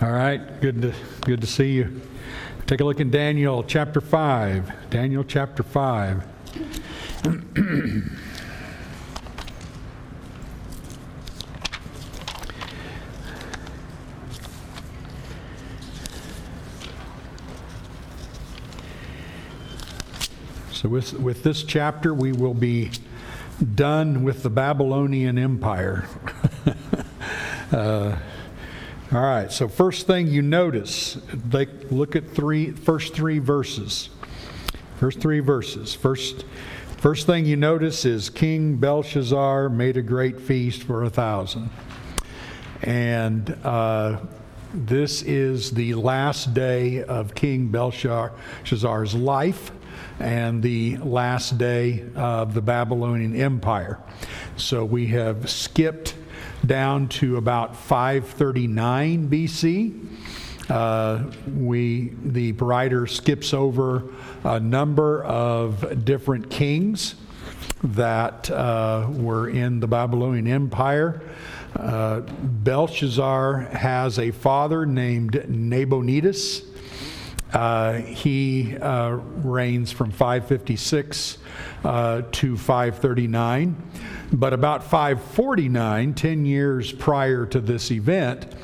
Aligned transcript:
All 0.00 0.12
right, 0.12 0.60
good 0.60 0.80
to, 0.82 0.94
good 1.22 1.40
to 1.40 1.46
see 1.48 1.72
you. 1.72 2.00
Take 2.68 2.80
a 2.80 2.84
look 2.84 3.00
in 3.00 3.10
Daniel 3.10 3.64
chapter 3.64 4.00
5. 4.00 4.90
Daniel 4.90 5.24
chapter 5.24 5.64
5. 5.64 6.24
So, 20.70 20.88
with, 20.88 21.12
with 21.14 21.42
this 21.42 21.64
chapter, 21.64 22.14
we 22.14 22.30
will 22.30 22.54
be 22.54 22.92
done 23.74 24.22
with 24.22 24.44
the 24.44 24.50
Babylonian 24.50 25.36
Empire. 25.36 26.06
uh, 27.72 28.16
all 29.10 29.22
right, 29.22 29.50
so 29.50 29.68
first 29.68 30.06
thing 30.06 30.26
you 30.26 30.42
notice, 30.42 31.14
they 31.32 31.64
look 31.90 32.14
at 32.14 32.28
three 32.28 32.72
first 32.72 33.14
three 33.14 33.38
verses. 33.38 34.10
First 35.00 35.20
three 35.20 35.40
verses. 35.40 35.94
First 35.94 36.44
first 36.98 37.26
thing 37.26 37.46
you 37.46 37.56
notice 37.56 38.04
is 38.04 38.28
King 38.28 38.76
Belshazzar 38.76 39.70
made 39.70 39.96
a 39.96 40.02
great 40.02 40.38
feast 40.38 40.82
for 40.82 41.04
a 41.04 41.10
thousand. 41.10 41.70
And 42.82 43.48
uh, 43.64 44.18
this 44.74 45.22
is 45.22 45.70
the 45.70 45.94
last 45.94 46.52
day 46.52 47.02
of 47.02 47.34
King 47.34 47.68
Belshazzar's 47.68 49.14
life 49.14 49.70
and 50.20 50.62
the 50.62 50.98
last 50.98 51.56
day 51.56 52.04
of 52.14 52.52
the 52.52 52.60
Babylonian 52.60 53.34
Empire. 53.34 54.00
So 54.58 54.84
we 54.84 55.06
have 55.06 55.48
skipped 55.48 56.14
down 56.66 57.08
to 57.08 57.36
about 57.36 57.76
539 57.76 59.28
BC. 59.28 60.06
Uh, 60.68 61.24
we 61.56 62.12
the 62.22 62.52
writer 62.52 63.06
skips 63.06 63.54
over 63.54 64.04
a 64.44 64.60
number 64.60 65.24
of 65.24 66.04
different 66.04 66.50
kings 66.50 67.14
that 67.82 68.50
uh, 68.50 69.06
were 69.10 69.48
in 69.48 69.80
the 69.80 69.86
Babylonian 69.86 70.46
Empire. 70.46 71.22
Uh, 71.74 72.20
Belshazzar 72.20 73.60
has 73.72 74.18
a 74.18 74.30
father 74.30 74.84
named 74.84 75.44
Nabonidus. 75.48 76.67
Uh, 77.52 77.94
he 77.94 78.76
uh, 78.76 79.10
reigns 79.10 79.90
from 79.90 80.10
556 80.10 81.38
uh, 81.84 82.22
to 82.32 82.56
539. 82.56 83.76
But 84.32 84.52
about 84.52 84.84
549, 84.84 86.14
10 86.14 86.44
years 86.44 86.92
prior 86.92 87.46
to 87.46 87.60
this 87.60 87.90
event, 87.90 88.54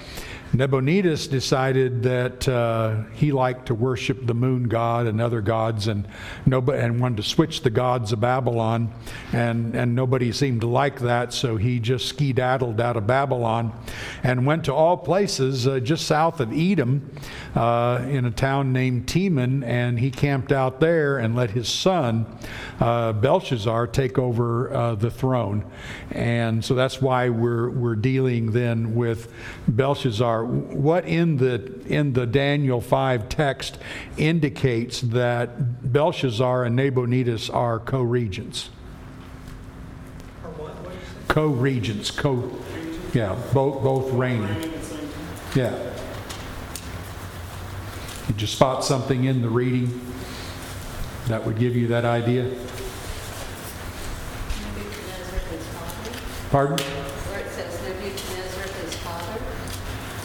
Nabonidus 0.55 1.27
decided 1.27 2.05
that 2.05 2.47
uh, 2.47 3.02
he 3.12 3.33
liked 3.33 3.66
to 3.66 3.74
worship 3.74 4.24
the 4.24 4.34
moon 4.34 4.69
god 4.69 5.08
and 5.08 5.20
other 5.20 5.41
gods, 5.41 5.88
and 5.88 6.06
nobody, 6.47 6.78
and 6.78 7.00
wanted 7.00 7.16
to 7.16 7.24
switch 7.24 7.62
the 7.62 7.70
gods 7.70 8.12
of 8.12 8.20
Babylon, 8.20 8.92
and 9.32 9.75
and 9.75 9.97
nobody 9.97 10.30
seemed 10.30 10.60
to 10.60 10.69
like 10.69 11.00
that, 11.00 11.32
so 11.32 11.56
he 11.56 11.80
just 11.80 12.06
skedaddled 12.06 12.80
out 12.80 12.97
of 12.97 13.05
Babylon, 13.05 13.72
and 14.22 14.47
went 14.47 14.64
to 14.66 14.72
all 14.72 14.97
places 14.97 15.66
uh, 15.66 15.80
just 15.80 16.06
south 16.06 16.38
of 16.38 16.52
Edom, 16.52 17.10
uh, 17.56 18.06
in 18.08 18.25
a 18.25 18.30
town 18.30 18.72
named 18.72 19.08
Teman, 19.08 19.64
and 19.64 19.98
he 19.98 20.08
camped 20.08 20.52
out 20.52 20.78
there 20.78 21.19
and 21.19 21.34
let 21.34 21.50
his 21.50 21.69
son 21.69 22.27
uh, 22.78 23.12
Belshazzar 23.12 23.88
take 23.88 24.20
over 24.20 24.72
uh, 24.72 24.94
the 24.94 25.10
throne, 25.10 25.69
and 26.12 26.64
so 26.64 26.77
that's 26.77 27.02
why 27.02 27.28
we're 27.28 27.70
we're 27.70 27.97
dealing 27.97 28.52
then 28.52 28.94
with 28.94 29.32
Belshazzar 29.66 30.44
what 30.45 31.05
in 31.06 31.37
the 31.39 31.81
in 31.87 32.12
the 32.12 32.27
Daniel 32.27 32.81
5 32.81 33.28
text 33.28 33.78
indicates 34.17 35.00
that 35.00 35.92
Belshazzar 35.92 36.64
and 36.64 36.77
Nabonidus 36.77 37.50
are 37.50 37.78
co-regents? 37.78 38.71
Co-regents, 41.28 42.10
co 42.10 42.50
yeah, 43.12 43.37
both 43.53 43.82
both 43.82 44.12
reigning. 44.12 44.72
Yeah. 45.55 45.93
Did 48.26 48.41
you 48.41 48.47
spot 48.47 48.84
something 48.84 49.25
in 49.25 49.43
the 49.43 49.49
reading 49.49 50.00
that 51.26 51.44
would 51.44 51.59
give 51.59 51.76
you 51.76 51.88
that 51.88 52.05
idea? 52.05 52.50
Pardon? 56.50 57.03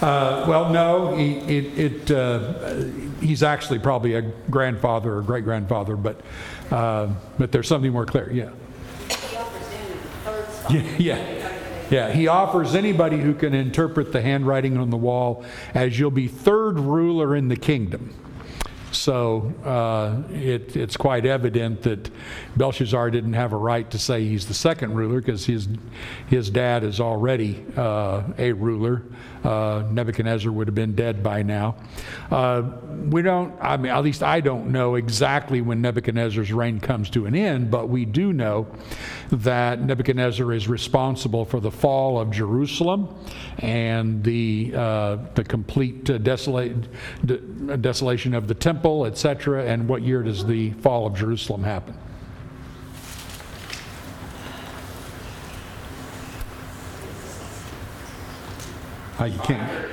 Uh, 0.02 0.46
well, 0.48 0.70
no, 0.70 1.16
he, 1.16 1.38
it, 1.40 1.80
it 2.08 2.12
uh, 2.12 2.84
he's 3.20 3.44
actually 3.44 3.80
probably 3.80 4.14
a 4.14 4.22
grandfather 4.50 5.18
or 5.18 5.22
great 5.22 5.44
grandfather, 5.44 5.98
but, 5.98 6.22
uh, 6.72 7.08
but 7.38 7.52
there's 7.52 7.68
something 7.68 7.92
more 7.92 8.06
clear. 8.06 8.32
Yeah. 8.32 8.52
Yeah, 10.70 10.98
yeah. 10.98 11.50
Yeah, 11.90 12.12
he 12.12 12.28
offers 12.28 12.76
anybody 12.76 13.18
who 13.18 13.34
can 13.34 13.56
interpret 13.56 14.12
the 14.12 14.22
handwriting 14.22 14.78
on 14.78 14.92
the 14.92 14.98
wall 14.98 15.44
as 15.74 15.98
you'll 15.98 16.12
be 16.12 16.28
third 16.28 16.80
ruler 16.80 17.36
in 17.36 17.48
the 17.48 17.56
kingdom. 17.56 18.14
So 18.92 19.54
uh, 19.64 20.22
it, 20.34 20.76
it's 20.76 20.98
quite 20.98 21.26
evident 21.26 21.84
that 21.84 22.10
Belshazzar 22.58 23.12
didn't 23.12 23.34
have 23.34 23.54
a 23.54 23.58
right 23.58 23.90
to 23.92 24.00
say 24.00 24.28
he's 24.28 24.48
the 24.48 24.54
second 24.54 24.96
ruler 24.96 25.22
because 25.22 25.46
his, 25.46 25.68
his 26.28 26.50
dad 26.50 26.84
is 26.84 27.00
already 27.00 27.66
uh, 27.78 28.24
a 28.38 28.52
ruler. 28.52 29.04
Uh, 29.44 29.84
Nebuchadnezzar 29.90 30.52
would 30.52 30.68
have 30.68 30.76
been 30.76 30.96
dead 30.96 31.24
by 31.24 31.44
now. 31.44 31.76
Uh, 32.30 32.64
we 33.10 33.22
don't, 33.22 33.56
I 33.62 33.78
mean, 33.78 33.92
at 33.92 34.04
least 34.04 34.24
I 34.24 34.42
don't 34.42 34.72
know 34.72 34.96
exactly 34.96 35.62
when 35.62 35.82
Nebuchadnezzar's 35.82 36.52
reign 36.52 36.80
comes 36.80 37.10
to 37.12 37.26
an 37.26 37.36
end, 37.36 37.72
but 37.72 37.90
we 37.90 38.06
do 38.06 38.34
know 38.34 38.68
that 39.32 39.80
Nebuchadnezzar 39.82 40.52
is 40.52 40.68
responsible 40.68 41.46
for 41.46 41.60
the 41.60 41.72
fall 41.72 42.20
of 42.20 42.32
Jerusalem 42.32 43.16
and 43.62 44.24
the, 44.24 44.74
uh, 44.76 45.18
the 45.36 45.44
complete 45.44 46.10
uh, 46.10 46.18
desolate, 46.18 46.88
de- 47.26 47.78
desolation 47.78 48.34
of 48.34 48.48
the 48.48 48.54
temple, 48.54 49.06
etc. 49.06 49.66
And 49.66 49.88
what 49.88 50.02
year 50.02 50.24
does 50.24 50.46
the 50.46 50.72
fall 50.74 51.08
of 51.08 51.16
Jerusalem 51.16 51.64
happen? 51.64 51.96
You 59.26 59.38
can't. 59.40 59.92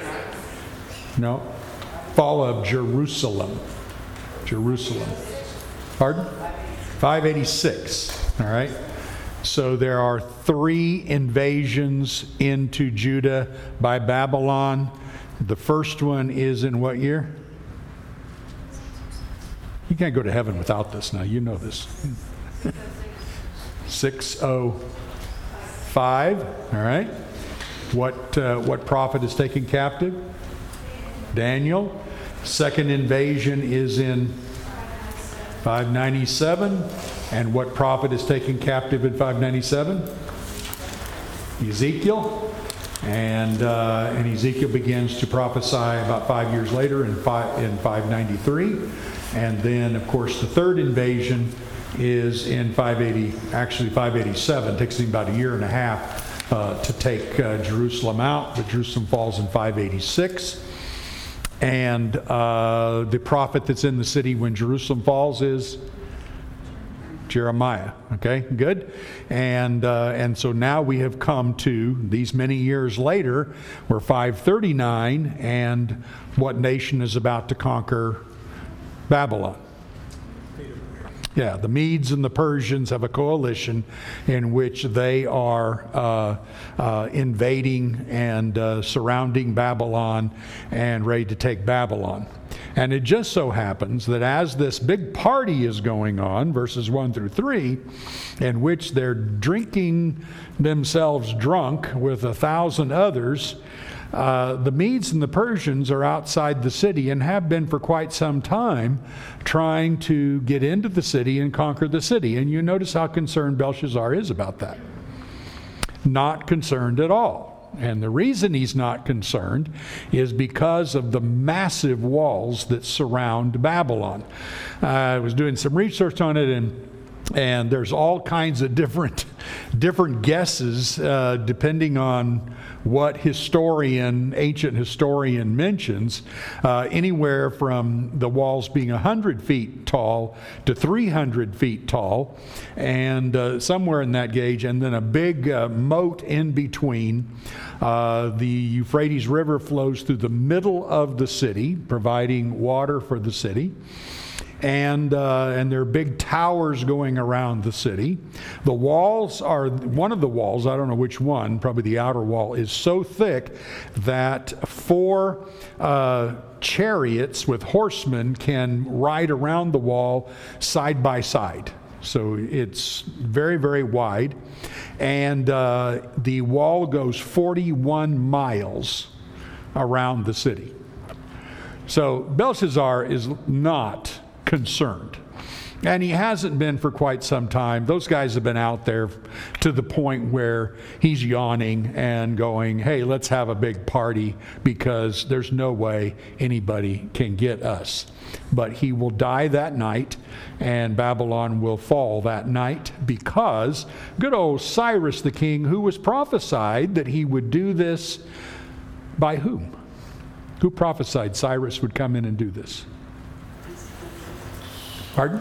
No. 1.19 1.43
Fall 2.15 2.45
of 2.45 2.65
Jerusalem. 2.65 3.59
Jerusalem. 4.45 5.09
Pardon? 5.99 6.27
586. 7.01 8.41
All 8.41 8.47
right. 8.47 8.71
So 9.47 9.77
there 9.77 10.01
are 10.01 10.21
three 10.21 11.09
invasions 11.09 12.33
into 12.41 12.91
Judah 12.91 13.47
by 13.81 14.01
Babylon. 14.01 14.91
The 15.41 15.55
first 15.55 16.03
one 16.03 16.31
is 16.31 16.65
in 16.65 16.81
what 16.81 16.99
year? 16.99 17.33
You 19.89 19.95
can't 19.95 20.13
go 20.15 20.23
to 20.23 20.33
heaven 20.33 20.59
without 20.59 20.91
this 20.91 21.13
now. 21.13 21.23
You 21.23 21.41
know 21.41 21.57
this. 21.57 21.87
605. 23.87 26.41
All 26.41 26.47
right. 26.73 27.07
What, 27.93 28.37
uh, 28.37 28.59
what 28.59 28.85
prophet 28.85 29.23
is 29.23 29.37
taken 29.37 29.65
captive? 29.65 30.13
Daniel. 31.37 32.05
Second 32.43 32.91
invasion 32.91 33.63
is 33.63 34.01
in 34.01 34.27
597. 35.63 36.83
And 37.33 37.53
what 37.53 37.75
prophet 37.75 38.13
is 38.13 38.25
taken 38.25 38.59
captive 38.59 39.05
in 39.05 39.13
597? 39.13 40.03
Ezekiel. 41.69 42.55
And, 43.03 43.63
uh, 43.63 44.13
and 44.15 44.27
Ezekiel 44.27 44.69
begins 44.69 45.19
to 45.19 45.27
prophesy 45.27 45.77
about 45.77 46.27
five 46.27 46.53
years 46.53 46.73
later 46.73 47.05
in, 47.05 47.15
five, 47.17 47.63
in 47.63 47.77
593. 47.79 48.91
And 49.35 49.61
then, 49.61 49.97
of 49.97 50.07
course, 50.09 50.41
the 50.41 50.47
third 50.47 50.79
invasion 50.79 51.53
is 51.99 52.47
in 52.47 52.73
580, 52.73 53.55
actually 53.55 53.91
587. 53.91 54.75
It 54.75 54.79
takes 54.79 54.99
him 54.99 55.09
about 55.09 55.29
a 55.29 55.33
year 55.33 55.55
and 55.55 55.65
a 55.65 55.69
half 55.69 56.53
uh, 56.53 56.81
to 56.83 56.93
take 56.95 57.39
uh, 57.41 57.59
Jerusalem 57.63 58.21
out, 58.21 58.57
but 58.57 58.69
Jerusalem 58.69 59.07
falls 59.07 59.39
in 59.39 59.47
586. 59.47 60.65
And 61.61 62.17
uh, 62.17 63.05
the 63.09 63.19
prophet 63.19 63.67
that's 63.67 63.85
in 63.85 63.99
the 63.99 64.05
city 64.05 64.35
when 64.35 64.55
Jerusalem 64.55 65.03
falls 65.03 65.43
is 65.43 65.79
Jeremiah. 67.29 67.93
Okay, 68.15 68.41
good. 68.41 68.93
And 69.31 69.85
uh, 69.85 70.13
and 70.15 70.37
so 70.37 70.53
now 70.53 70.83
we 70.83 71.01
have 71.01 71.19
come 71.19 71.55
to 71.57 71.97
these 72.03 72.35
many 72.35 72.57
years 72.57 72.99
later, 72.99 73.55
we're 73.89 74.01
539, 74.01 75.37
and 75.39 76.05
what 76.37 76.57
nation 76.57 77.03
is 77.03 77.17
about 77.17 77.49
to 77.49 77.55
conquer 77.55 78.25
Babylon? 79.09 79.61
Yeah, 81.37 81.59
the 81.59 81.69
Medes 81.69 82.13
and 82.13 82.25
the 82.25 82.31
Persians 82.31 82.89
have 82.89 83.05
a 83.05 83.11
coalition 83.11 83.85
in 84.27 84.53
which 84.53 84.85
they 84.85 85.27
are 85.27 85.87
uh, 85.93 86.37
uh, 86.79 87.09
invading 87.13 88.07
and 88.09 88.57
uh, 88.57 88.81
surrounding 88.81 89.53
Babylon 89.53 90.31
and 90.71 91.05
ready 91.05 91.27
to 91.27 91.35
take 91.35 91.67
Babylon. 91.67 92.27
And 92.77 92.93
it 92.93 93.05
just 93.05 93.33
so 93.33 93.51
happens 93.51 94.05
that 94.05 94.21
as 94.21 94.57
this 94.57 94.79
big 94.79 95.15
party 95.15 95.65
is 95.65 95.81
going 95.81 96.21
on, 96.21 96.53
verses 96.53 96.91
1 96.91 97.15
through 97.15 97.31
3, 97.31 97.79
in 98.41 98.61
which 98.61 98.93
they're 98.93 99.15
drinking 99.15 100.23
themselves 100.61 101.33
drunk 101.33 101.89
with 101.95 102.23
a 102.23 102.35
thousand 102.35 102.93
others, 102.93 103.57
uh, 104.13 104.57
the 104.57 104.71
Medes 104.71 105.11
and 105.11 105.23
the 105.23 105.29
Persians 105.29 105.91
are 105.91 106.05
outside 106.05 106.63
the 106.63 106.71
city 106.71 107.09
and 107.09 107.23
have 107.23 107.49
been 107.49 107.67
for 107.67 107.81
quite 107.81 108.13
some 108.13 108.43
time 108.43 109.03
trying 109.45 109.99
to 110.01 110.43
get 110.43 110.63
into 110.63 110.91
the 110.91 111.03
city 111.03 111.41
and 111.41 111.55
conquer 111.55 111.89
the 111.89 112.03
city. 112.03 112.37
And 112.37 112.51
you 112.51 112.61
notice 112.61 112.93
how 112.93 113.07
concerned 113.07 113.57
Belshazzar 113.57 114.13
is 114.13 114.31
about 114.31 114.59
that. 114.59 114.79
Not 116.05 116.47
concerned 116.47 117.01
at 117.01 117.11
all. 117.11 117.56
And 117.79 118.03
the 118.03 118.11
reason 118.11 118.55
he's 118.55 118.75
not 118.75 119.05
concerned 119.05 119.71
is 120.13 120.33
because 120.33 120.95
of 120.95 121.13
the 121.13 121.21
massive 121.21 122.03
walls 122.03 122.67
that 122.67 122.85
surround 122.85 123.61
Babylon. 123.61 124.25
Uh, 124.83 124.87
I 124.87 125.19
was 125.19 125.35
doing 125.35 125.57
some 125.57 125.75
research 125.75 126.21
on 126.21 126.37
it 126.37 126.49
and 126.49 126.91
and 127.35 127.73
there's 127.73 127.93
all 127.93 128.21
kinds 128.21 128.63
of 128.63 128.77
different 128.77 129.25
different 129.79 130.23
guesses 130.23 130.99
uh, 131.01 131.37
depending 131.39 131.97
on 131.97 132.55
what 132.87 133.17
historian 133.17 134.33
ancient 134.37 134.77
historian 134.77 135.57
mentions 135.57 136.23
uh, 136.63 136.87
anywhere 136.93 137.51
from 137.51 138.13
the 138.15 138.29
walls 138.29 138.69
being 138.69 138.93
100 138.93 139.43
feet 139.43 139.85
tall 139.87 140.37
to 140.65 140.73
300 140.73 141.57
feet 141.57 141.89
tall 141.89 142.39
and 142.77 143.35
uh, 143.35 143.59
somewhere 143.59 144.03
in 144.03 144.13
that 144.13 144.31
gauge 144.33 144.63
and 144.63 144.81
then 144.81 144.95
a 144.95 145.01
big 145.01 145.51
uh, 145.51 145.69
moat 145.69 146.23
in 146.23 146.53
between 146.53 147.29
uh, 147.81 148.29
the 148.29 148.47
euphrates 148.47 149.27
river 149.27 149.59
flows 149.59 150.03
through 150.03 150.17
the 150.17 150.29
middle 150.29 150.89
of 150.89 151.19
the 151.19 151.27
city 151.27 151.75
providing 151.75 152.61
water 152.61 153.01
for 153.01 153.19
the 153.19 153.33
city 153.33 153.75
and 154.63 155.13
uh, 155.13 155.49
and 155.49 155.71
there 155.71 155.81
are 155.81 155.85
big 155.85 156.19
towers 156.19 156.85
going 156.85 157.19
around 157.19 157.63
the 157.63 157.73
city. 157.73 158.19
The 158.65 158.73
walls 158.73 159.43
are 159.43 159.69
one 159.69 160.13
of 160.13 160.21
the 160.21 160.29
walls. 160.29 160.67
I 160.67 160.77
don't 160.77 160.89
know 160.89 160.95
which 160.95 161.21
one. 161.21 161.59
Probably 161.59 161.83
the 161.83 161.99
outer 161.99 162.23
wall 162.23 162.55
is 162.55 162.73
so 162.73 163.03
thick 163.03 163.55
that 163.97 164.67
four. 164.69 165.49
Uh, 165.79 166.37
chariots 166.59 167.47
with 167.47 167.63
horsemen 167.63 168.35
can 168.35 168.85
ride 168.89 169.31
around 169.31 169.73
the 169.73 169.79
wall 169.79 170.31
side 170.59 171.03
by 171.03 171.21
side. 171.21 171.71
So 172.01 172.35
it's 172.35 173.03
very, 173.03 173.57
very 173.57 173.83
wide. 173.83 174.35
And 174.99 175.51
uh, 175.51 176.03
the 176.19 176.41
wall 176.41 176.87
goes 176.87 177.19
41 177.19 178.19
miles 178.19 179.09
around 179.75 180.25
the 180.25 180.35
city. 180.35 180.75
So 181.87 182.21
Belshazzar 182.21 183.05
is 183.05 183.29
not 183.47 184.21
concerned. 184.47 185.19
And 185.85 186.03
he 186.03 186.09
hasn't 186.09 186.59
been 186.59 186.79
for 186.79 186.91
quite 186.91 187.23
some 187.23 187.49
time. 187.49 187.85
Those 187.85 188.09
guys 188.09 188.35
have 188.35 188.43
been 188.43 188.57
out 188.57 188.87
there 188.87 189.11
to 189.61 189.71
the 189.71 189.83
point 189.83 190.33
where 190.33 190.75
he's 191.01 191.23
yawning 191.23 191.93
and 191.95 192.37
going, 192.37 192.79
hey, 192.79 193.05
let's 193.05 193.29
have 193.29 193.51
a 193.51 193.55
big 193.55 193.87
party 193.87 194.35
because 194.65 195.29
there's 195.29 195.53
no 195.53 195.73
way 195.73 196.17
anybody 196.41 197.11
can 197.13 197.37
get 197.37 197.63
us. 197.63 198.07
But 198.51 198.73
he 198.73 198.91
will 198.91 199.11
die 199.11 199.49
that 199.49 199.77
night, 199.77 200.17
and 200.61 200.97
Babylon 200.97 201.61
will 201.61 201.77
fall 201.77 202.23
that 202.23 202.49
night 202.49 202.91
because 203.05 203.85
good 204.19 204.35
old 204.35 204.63
Cyrus 204.63 205.21
the 205.21 205.31
king, 205.31 205.65
who 205.65 205.81
was 205.81 205.99
prophesied 205.99 206.95
that 206.95 207.07
he 207.07 207.25
would 207.25 207.51
do 207.51 207.75
this 207.75 208.21
by 209.19 209.37
whom? 209.37 209.77
Who 210.63 210.71
prophesied 210.71 211.37
Cyrus 211.37 211.83
would 211.83 211.95
come 211.95 212.17
in 212.17 212.25
and 212.25 212.37
do 212.37 212.51
this? 212.51 212.87
Pardon? 215.17 215.41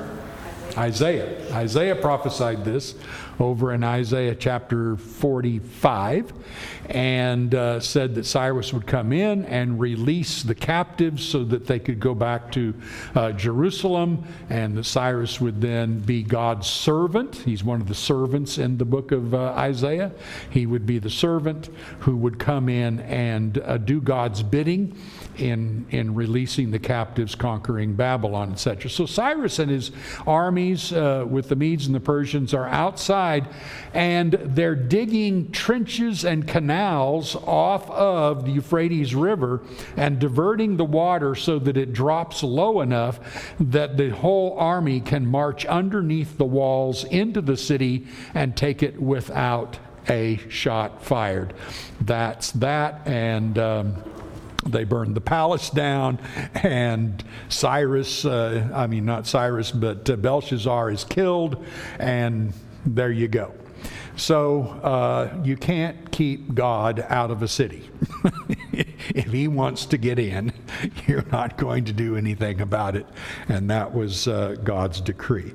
Isaiah. 0.78 1.52
Isaiah 1.52 1.98
prophesied 1.98 2.64
this 2.64 2.96
over 3.42 3.74
in 3.74 3.84
Isaiah 3.84 4.34
chapter 4.34 4.96
45 4.96 6.32
and 6.90 7.54
uh, 7.54 7.82
said 7.82 8.16
that 8.16 8.26
Cyrus 8.26 8.72
would 8.72 8.88
come 8.88 9.12
in 9.12 9.44
and 9.44 9.78
release 9.78 10.44
the 10.44 10.56
captives 10.56 11.26
so 11.26 11.44
that 11.44 11.68
they 11.68 11.80
could 11.80 12.00
go 12.00 12.16
back 12.16 12.54
to 12.54 12.74
uh, 13.16 13.34
Jerusalem, 13.34 14.24
and 14.50 14.78
that 14.78 14.86
Cyrus 14.86 15.42
would 15.42 15.60
then 15.60 16.00
be 16.00 16.24
God's 16.24 16.68
servant. 16.68 17.36
He's 17.36 17.64
one 17.64 17.82
of 17.82 17.90
the 17.90 17.96
servants 17.96 18.58
in 18.58 18.78
the 18.78 18.86
book 18.86 19.12
of 19.12 19.34
uh, 19.34 19.48
Isaiah. 19.58 20.14
He 20.52 20.66
would 20.66 20.86
be 20.86 21.00
the 21.00 21.10
servant 21.10 21.70
who 22.00 22.16
would 22.16 22.40
come 22.40 22.70
in 22.70 23.02
and 23.02 23.58
uh, 23.58 23.78
do 23.78 24.00
God's 24.00 24.42
bidding 24.42 24.98
in, 25.38 25.86
in 25.90 26.16
releasing 26.16 26.72
the 26.72 26.80
captives, 26.80 27.36
conquering 27.36 27.94
Babylon, 27.94 28.52
etc. 28.52 28.90
So 28.90 29.06
Cyrus 29.06 29.60
and 29.60 29.70
his 29.70 29.92
armies 30.26 30.92
uh, 30.92 31.26
with 31.28 31.50
the 31.50 31.56
Medes 31.56 31.86
and 31.86 31.96
the 31.96 32.00
Persians 32.00 32.54
are 32.54 32.68
outside 32.68 33.48
and 33.94 34.34
they're 34.34 34.76
digging 34.76 35.52
trenches 35.52 36.26
and 36.26 36.48
canals 36.48 37.36
off 37.36 37.90
of 37.90 38.46
the 38.46 38.52
Euphrates 38.52 39.16
River 39.16 39.62
and 39.96 40.20
diverting 40.20 40.78
the 40.78 40.86
water 40.86 41.36
so 41.36 41.60
that 41.60 41.78
it 41.78 41.94
drops 41.94 42.44
low 42.44 42.82
enough 42.82 43.56
that 43.60 43.98
the 43.98 44.10
whole 44.10 44.58
army 44.58 45.00
can 45.00 45.26
march 45.26 45.66
underneath 45.66 46.38
the 46.38 46.46
walls 46.46 47.04
into 47.06 47.42
the 47.42 47.58
city 47.58 48.08
and 48.34 48.56
take 48.56 48.84
it 48.84 49.02
without 49.02 49.78
a 50.10 50.38
shot 50.50 51.04
fired. 51.04 51.54
That's 52.02 52.52
that. 52.52 53.08
And. 53.08 53.58
Um, 53.58 54.04
they 54.66 54.84
burned 54.84 55.16
the 55.16 55.22
palace 55.22 55.70
down, 55.70 56.20
and 56.56 57.24
Cyrus, 57.50 58.26
uh, 58.26 58.70
I 58.74 58.88
mean, 58.88 59.06
not 59.06 59.28
Cyrus, 59.28 59.72
but 59.72 60.10
uh, 60.10 60.16
Belshazzar 60.16 60.92
is 60.92 61.04
killed, 61.04 61.64
and 62.00 62.54
there 62.86 63.12
you 63.12 63.28
go. 63.28 63.54
So 64.18 64.64
uh, 64.64 65.42
you 65.44 65.58
can't 65.58 66.12
keep 66.12 66.56
God 66.56 67.06
out 67.10 67.32
of 67.32 67.44
a 67.44 67.48
city. 67.48 67.90
if 69.16 69.32
he 69.32 69.48
wants 69.48 69.86
to 69.88 69.98
get 69.98 70.20
in, 70.20 70.54
you're 71.08 71.26
not 71.32 71.58
going 71.58 71.86
to 71.86 71.94
do 71.94 72.16
anything 72.16 72.62
about 72.62 72.96
it. 72.96 73.06
And 73.48 73.70
that 73.70 73.94
was 73.94 74.28
uh, 74.28 74.56
God's 74.64 75.02
decree. 75.02 75.54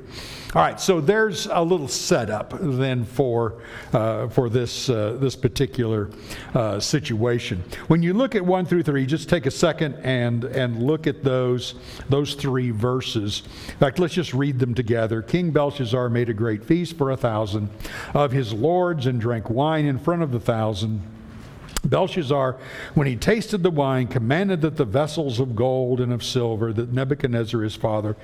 All 0.52 0.60
right, 0.60 0.80
so 0.80 1.00
there's 1.00 1.46
a 1.46 1.62
little 1.62 1.86
setup 1.86 2.52
then 2.60 3.04
for 3.04 3.62
uh, 3.92 4.26
for 4.26 4.48
this 4.48 4.90
uh, 4.90 5.16
this 5.20 5.36
particular 5.36 6.10
uh, 6.54 6.80
situation. 6.80 7.62
When 7.86 8.02
you 8.02 8.14
look 8.14 8.34
at 8.34 8.44
one 8.44 8.66
through 8.66 8.82
three, 8.82 9.06
just 9.06 9.28
take 9.28 9.46
a 9.46 9.50
second 9.52 9.94
and 10.02 10.42
and 10.42 10.82
look 10.82 11.06
at 11.06 11.22
those 11.22 11.76
those 12.08 12.34
three 12.34 12.72
verses. 12.72 13.44
In 13.68 13.76
fact, 13.76 14.00
let's 14.00 14.14
just 14.14 14.34
read 14.34 14.58
them 14.58 14.74
together. 14.74 15.22
King 15.22 15.52
Belshazzar 15.52 16.08
made 16.08 16.28
a 16.28 16.34
great 16.34 16.64
feast 16.64 16.98
for 16.98 17.12
a 17.12 17.16
thousand 17.16 17.68
of 18.12 18.32
his 18.32 18.52
lords 18.52 19.06
and 19.06 19.20
drank 19.20 19.50
wine 19.50 19.84
in 19.84 20.00
front 20.00 20.22
of 20.22 20.32
the 20.32 20.40
thousand. 20.40 21.00
Belshazzar, 21.84 22.56
when 22.94 23.06
he 23.06 23.16
tasted 23.16 23.62
the 23.62 23.70
wine, 23.70 24.06
commanded 24.06 24.60
that 24.62 24.76
the 24.76 24.84
vessels 24.84 25.40
of 25.40 25.56
gold 25.56 26.00
and 26.00 26.12
of 26.12 26.22
silver 26.22 26.72
that 26.72 26.92
Nebuchadnezzar 26.92 27.62
his 27.62 27.76
father 27.76 28.16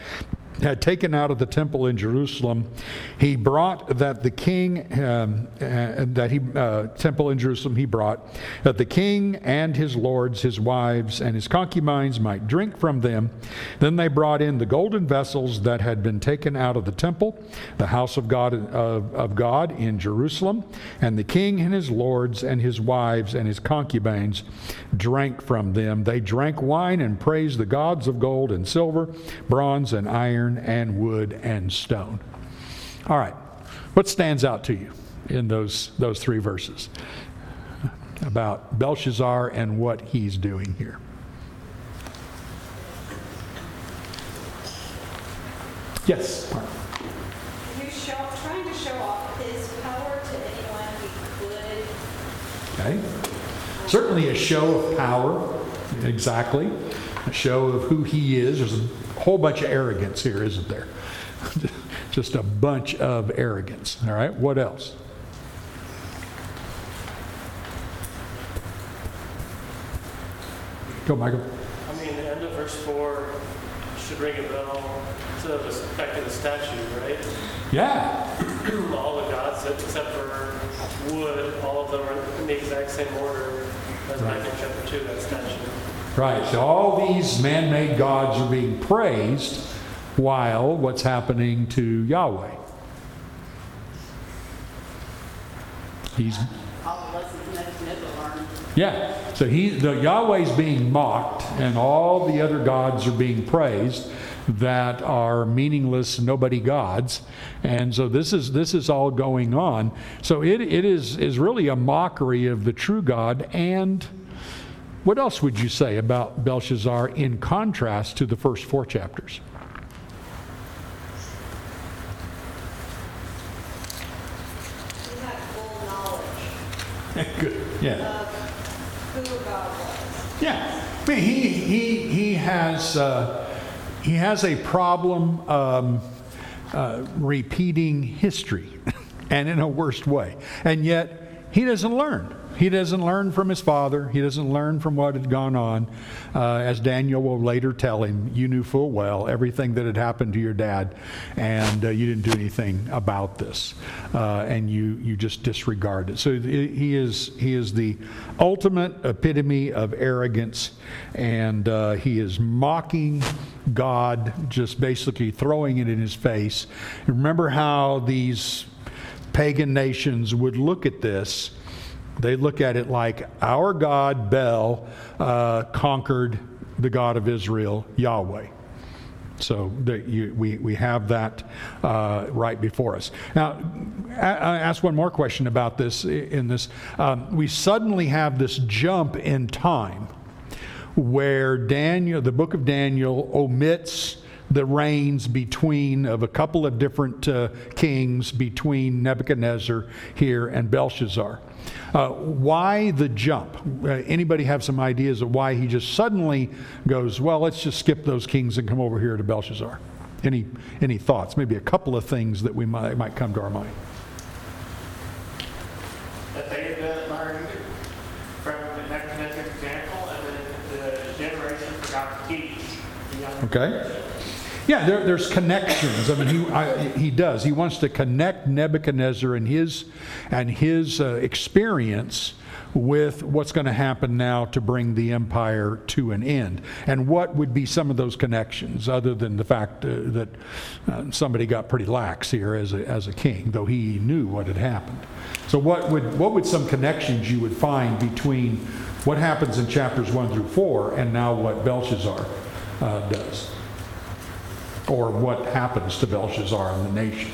had 0.63 0.81
taken 0.81 1.15
out 1.15 1.31
of 1.31 1.39
the 1.39 1.47
temple 1.47 1.87
in 1.87 1.97
Jerusalem, 1.97 2.71
he 3.19 3.37
brought 3.37 3.99
that 3.99 4.23
the 4.23 4.31
king, 4.31 4.93
um, 5.03 5.49
uh, 5.61 6.05
that 6.09 6.31
he, 6.31 6.41
uh, 6.55 6.89
temple 6.89 7.31
in 7.31 7.39
Jerusalem, 7.39 7.77
he 7.77 7.85
brought 7.85 8.27
that 8.63 8.79
the 8.79 8.85
king 8.85 9.37
and 9.37 9.77
his 9.77 9.97
lords, 9.97 10.43
his 10.43 10.59
wives, 10.59 11.21
and 11.21 11.35
his 11.35 11.49
concubines 11.49 12.19
might 12.19 12.47
drink 12.47 12.79
from 12.79 13.01
them. 13.01 13.31
Then 13.81 13.97
they 13.97 14.09
brought 14.09 14.41
in 14.41 14.59
the 14.59 14.67
golden 14.67 15.07
vessels 15.07 15.63
that 15.63 15.81
had 15.81 16.03
been 16.03 16.21
taken 16.21 16.57
out 16.57 16.77
of 16.77 16.85
the 16.85 16.93
temple, 16.93 17.39
the 17.79 17.89
house 17.89 18.17
of 18.17 18.29
God, 18.29 18.55
of, 18.55 19.15
of 19.15 19.35
God 19.35 19.79
in 19.79 19.99
Jerusalem, 19.99 20.65
and 21.01 21.19
the 21.19 21.25
king 21.25 21.61
and 21.61 21.75
his 21.75 21.91
lords 21.91 22.43
and 22.43 22.61
his 22.63 22.81
wives 22.81 23.35
and 23.35 23.47
his 23.47 23.59
concubines 23.59 24.43
drank 24.97 25.43
from 25.43 25.75
them. 25.75 26.05
They 26.05 26.21
drank 26.21 26.63
wine 26.63 27.01
and 27.01 27.21
praised 27.21 27.59
the 27.59 27.67
gods 27.67 28.09
of 28.09 28.19
gold 28.19 28.53
and 28.53 28.67
silver, 28.67 29.09
bronze 29.49 29.93
and 29.93 30.09
iron 30.09 30.46
iron 30.47 30.59
and 30.59 30.99
wood 30.99 31.39
and 31.43 31.73
stone. 31.73 32.21
All 33.09 33.19
right, 33.19 33.35
what 33.95 34.09
stands 34.09 34.45
out 34.45 34.65
to 34.65 34.75
you 34.75 34.93
in 35.29 35.49
those, 35.49 35.91
those 35.99 36.21
three 36.21 36.39
verses 36.39 36.89
about 38.25 38.79
Belshazzar 38.79 39.49
and 39.49 39.79
what 39.79 40.01
he's 40.03 40.37
doing 40.37 40.75
here? 40.79 40.99
Yes. 46.07 46.53
Show, 47.91 48.15
trying 48.45 48.65
to 48.65 48.75
show 48.75 48.95
off 48.99 49.43
his 49.43 49.69
power 49.83 50.21
to 50.23 50.37
anyone 50.37 50.89
he 51.03 51.09
could. 51.41 51.85
Okay. 52.79 53.01
Certainly 53.89 54.29
a 54.29 54.35
show 54.35 54.79
of 54.79 54.97
power, 54.97 55.59
exactly. 56.05 56.71
A 57.27 57.33
show 57.33 57.67
of 57.67 57.83
who 57.85 58.05
he 58.05 58.37
is. 58.39 58.59
There's 58.59 58.79
a 58.79 59.21
whole 59.21 59.39
bunch 59.39 59.63
of 59.63 59.71
arrogance 59.71 60.23
here, 60.23 60.43
isn't 60.43 60.69
there? 60.69 60.87
just 62.11 62.35
a 62.35 62.43
bunch 62.43 62.95
of 62.97 63.31
arrogance. 63.37 63.99
All 64.07 64.15
right, 64.15 64.33
what 64.33 64.59
else? 64.59 64.95
Go, 71.07 71.15
Michael. 71.15 71.41
I 71.89 71.95
mean, 72.05 72.17
the 72.17 72.29
end 72.29 72.43
of 72.43 72.51
verse 72.53 72.75
4 72.85 73.27
should 73.99 74.19
ring 74.19 74.45
a 74.45 74.49
bell 74.49 75.03
to 75.43 75.49
the, 75.49 75.87
back 75.97 76.15
to 76.15 76.21
the 76.21 76.31
statue, 76.31 76.77
right? 77.01 77.19
Yeah. 77.71 78.25
all 78.97 79.17
the 79.17 79.31
gods, 79.31 79.65
except 79.67 80.11
for 80.11 80.59
wood, 81.15 81.55
all 81.63 81.85
of 81.85 81.91
them 81.93 82.01
are 82.03 82.41
in 82.41 82.47
the 82.49 82.57
exact 82.59 82.91
same 82.91 83.13
order 83.19 83.67
as 84.13 84.21
Right. 84.23 84.43
back 84.43 84.53
in 84.53 84.59
chapter 84.61 84.99
2, 84.99 85.05
that 85.05 85.23
statue. 85.23 85.86
Right. 86.17 86.47
So 86.51 86.61
all 86.61 87.13
these 87.13 87.43
man 87.43 87.71
made 87.71 87.99
gods 87.99 88.41
are 88.41 88.51
being 88.51 88.81
praised 88.81 89.67
while 90.17 90.75
what's 90.75 91.03
happening 91.03 91.67
to 91.69 91.83
Yahweh? 92.05 92.57
He's. 96.17 96.39
Yeah. 98.75 99.35
So 99.35 99.47
he, 99.47 99.69
the 99.69 100.01
Yahweh's 100.01 100.51
being 100.53 100.91
mocked, 100.91 101.43
and 101.61 101.77
all 101.77 102.27
the 102.27 102.41
other 102.41 102.65
gods 102.65 103.07
are 103.07 103.13
being 103.13 103.45
praised 103.45 104.11
that 104.49 105.03
are 105.03 105.45
meaningless, 105.45 106.19
nobody 106.19 106.61
gods. 106.61 107.23
And 107.63 107.95
so 107.95 108.09
this 108.09 108.33
is 108.33 108.53
this 108.53 108.73
is 108.73 108.89
all 108.89 109.11
going 109.11 109.53
on. 109.53 109.93
So 110.23 110.43
it, 110.43 110.63
it 110.63 110.87
is 110.87 111.19
is 111.19 111.39
really 111.39 111.69
a 111.69 111.77
mockery 111.77 112.47
of 112.47 112.65
the 112.65 112.73
true 112.73 113.03
God. 113.03 113.51
And 113.53 114.07
what 115.07 115.19
else 115.21 115.41
would 115.41 115.61
you 115.61 115.69
say 115.69 115.99
about 115.99 116.45
Belshazzar 116.45 117.11
in 117.11 117.39
contrast 117.39 118.17
to 118.17 118.27
the 118.27 118.37
first 118.37 118.65
four 118.65 118.85
chapters? 118.85 119.41
He 125.05 125.21
had 125.21 125.39
full 125.55 125.87
knowledge 125.87 127.39
Good. 127.39 127.67
Yeah. 127.81 128.23
of 128.23 129.29
who 129.29 129.45
God 129.45 129.71
was. 129.79 130.43
Yeah, 130.43 130.85
I 131.05 131.09
mean, 131.09 131.19
he 131.19 131.49
he 131.51 132.09
he 132.09 132.35
has 132.35 132.97
uh, 132.97 133.49
he 134.03 134.15
has 134.15 134.43
a 134.43 134.57
problem 134.57 135.49
um, 135.49 136.01
uh, 136.73 137.07
repeating 137.19 138.03
history, 138.03 138.69
and 139.31 139.49
in 139.49 139.61
a 139.61 139.69
worst 139.69 140.09
way, 140.09 140.37
and 140.65 140.85
yet 140.85 141.47
he 141.53 141.65
doesn't 141.65 141.97
learn. 141.97 142.35
He 142.57 142.71
doesn't 142.71 143.05
learn 143.05 143.33
from 143.33 143.49
his 143.49 143.61
father. 143.61 144.09
He 144.09 144.21
doesn't 144.21 144.51
learn 144.51 144.81
from 144.81 144.97
what 144.97 145.15
had 145.15 145.29
gone 145.29 145.57
on. 145.57 145.89
Uh, 146.35 146.57
as 146.57 146.81
Daniel 146.81 147.23
will 147.23 147.41
later 147.41 147.73
tell 147.73 148.03
him, 148.03 148.31
you 148.35 148.49
knew 148.49 148.63
full 148.63 148.91
well 148.91 149.29
everything 149.29 149.75
that 149.75 149.85
had 149.85 149.97
happened 149.97 150.33
to 150.35 150.41
your 150.41 150.55
dad, 150.55 150.95
and 151.37 151.85
uh, 151.85 151.89
you 151.91 152.07
didn't 152.07 152.23
do 152.23 152.33
anything 152.33 152.89
about 152.91 153.39
this, 153.39 153.75
uh, 154.15 154.47
and 154.49 154.71
you 154.71 154.97
you 155.03 155.17
just 155.17 155.43
disregard 155.43 156.11
it. 156.11 156.19
So 156.19 156.39
he 156.39 156.95
is 156.95 157.33
he 157.39 157.55
is 157.55 157.75
the 157.75 157.99
ultimate 158.41 159.05
epitome 159.05 159.73
of 159.73 159.93
arrogance, 159.95 160.73
and 161.15 161.69
uh, 161.69 161.93
he 161.93 162.21
is 162.21 162.41
mocking 162.41 163.23
God, 163.75 164.33
just 164.49 164.81
basically 164.81 165.31
throwing 165.31 165.79
it 165.79 165.89
in 165.89 166.01
his 166.01 166.15
face. 166.15 166.67
Remember 167.07 167.49
how 167.49 168.01
these 168.01 168.65
pagan 169.33 169.75
nations 169.75 170.35
would 170.35 170.57
look 170.57 170.87
at 170.87 171.03
this 171.03 171.51
they 172.19 172.37
look 172.37 172.61
at 172.61 172.77
it 172.77 172.89
like 172.89 173.29
our 173.43 173.73
God, 173.73 174.31
Bel, 174.31 174.87
uh, 175.19 175.65
conquered 175.65 176.39
the 176.79 176.91
God 176.91 177.17
of 177.17 177.29
Israel, 177.29 177.87
Yahweh. 177.97 178.49
So 179.39 179.71
you, 179.87 180.35
we, 180.37 180.57
we 180.59 180.75
have 180.77 181.09
that 181.09 181.43
uh, 181.83 182.27
right 182.31 182.59
before 182.59 182.97
us. 182.97 183.11
Now, 183.35 183.61
I 184.11 184.59
ask 184.59 184.83
one 184.83 184.95
more 184.95 185.11
question 185.11 185.47
about 185.47 185.77
this 185.77 186.05
in 186.05 186.49
this. 186.49 186.69
Um, 186.99 187.35
we 187.37 187.47
suddenly 187.47 188.07
have 188.07 188.39
this 188.39 188.57
jump 188.57 189.17
in 189.17 189.47
time 189.47 190.09
where 190.95 191.59
Daniel, 191.59 192.23
the 192.23 192.33
book 192.33 192.55
of 192.55 192.65
Daniel, 192.65 193.31
omits 193.35 194.19
the 194.51 194.65
reigns 194.65 195.29
between 195.29 196.07
of 196.07 196.23
a 196.23 196.29
couple 196.29 196.65
of 196.65 196.79
different 196.79 197.29
uh, 197.29 197.49
kings 197.75 198.33
between 198.33 199.03
Nebuchadnezzar 199.03 199.87
here 200.15 200.47
and 200.47 200.71
Belshazzar. 200.71 201.41
Uh, 201.97 202.11
why 202.11 202.91
the 202.91 203.09
jump? 203.09 203.57
Uh, 203.83 203.89
anybody 203.89 204.45
have 204.45 204.63
some 204.63 204.79
ideas 204.79 205.23
of 205.23 205.35
why 205.35 205.55
he 205.55 205.67
just 205.67 205.95
suddenly 205.95 206.51
goes, 206.87 207.23
well, 207.23 207.41
let's 207.41 207.63
just 207.63 207.79
skip 207.79 208.05
those 208.05 208.27
kings 208.27 208.59
and 208.59 208.69
come 208.69 208.83
over 208.83 209.01
here 209.01 209.17
to 209.17 209.25
Belshazzar? 209.25 209.81
Any 210.23 210.45
any 210.83 210.99
thoughts? 210.99 211.39
Maybe 211.39 211.57
a 211.57 211.61
couple 211.61 211.97
of 211.97 212.05
things 212.05 212.43
that 212.43 212.55
we 212.55 212.67
might 212.67 212.99
might 212.99 213.17
come 213.17 213.33
to 213.33 213.41
our 213.41 213.49
mind. 213.49 213.71
that 216.35 216.51
they 216.51 216.75
had 216.75 217.09
learned 217.09 217.49
from 218.43 218.57
Nebuchadnezzar's 218.91 219.47
example, 219.55 220.11
and 220.11 220.27
then 220.27 220.45
the 220.73 221.19
generation 221.19 221.73
forgot 221.81 222.29
to 222.29 222.37
teach. 222.37 222.59
Okay. 223.45 223.96
Yeah, 224.67 224.85
there, 224.85 225.05
there's 225.05 225.31
connections. 225.33 226.11
I 226.11 226.15
mean, 226.17 226.27
he, 226.27 226.51
I, 226.53 226.89
he 226.99 227.11
does. 227.11 227.45
He 227.45 227.53
wants 227.53 227.79
to 227.79 227.89
connect 227.89 228.49
Nebuchadnezzar 228.49 229.35
and 229.35 229.47
his 229.47 229.85
and 230.31 230.51
his 230.51 231.01
uh, 231.01 231.15
experience 231.15 232.35
with 232.75 233.23
what's 233.23 233.53
going 233.53 233.65
to 233.65 233.73
happen 233.73 234.17
now 234.17 234.45
to 234.45 234.61
bring 234.61 234.95
the 234.95 235.13
empire 235.13 235.81
to 235.87 236.11
an 236.13 236.23
end. 236.23 236.61
And 236.87 237.07
what 237.07 237.35
would 237.35 237.55
be 237.55 237.65
some 237.65 237.91
of 237.91 237.97
those 237.97 238.17
connections, 238.17 238.89
other 238.89 239.15
than 239.15 239.37
the 239.37 239.45
fact 239.45 239.85
uh, 239.85 239.89
that 240.07 240.29
uh, 240.91 241.11
somebody 241.11 241.47
got 241.47 241.69
pretty 241.69 241.87
lax 241.87 242.31
here 242.31 242.55
as 242.55 242.73
a, 242.73 242.87
as 242.87 243.07
a 243.07 243.13
king, 243.13 243.53
though 243.53 243.65
he 243.65 243.99
knew 244.01 244.27
what 244.27 244.47
had 244.47 244.57
happened. 244.57 244.99
So, 245.49 245.59
what 245.59 245.91
would 245.91 246.19
what 246.19 246.33
would 246.33 246.45
some 246.45 246.69
connections 246.69 247.31
you 247.31 247.41
would 247.41 247.57
find 247.57 247.99
between 247.99 248.57
what 249.05 249.17
happens 249.17 249.59
in 249.59 249.69
chapters 249.69 250.11
one 250.11 250.29
through 250.33 250.49
four 250.49 250.99
and 250.99 251.13
now 251.13 251.35
what 251.35 251.65
Belshazzar 251.65 252.27
uh, 252.81 253.09
does? 253.09 253.51
Or 254.89 255.11
what 255.11 255.47
happens 255.47 255.99
to 255.99 256.07
Belshazzar 256.07 256.73
and 256.75 256.87
the 256.87 256.93
nation. 256.93 257.33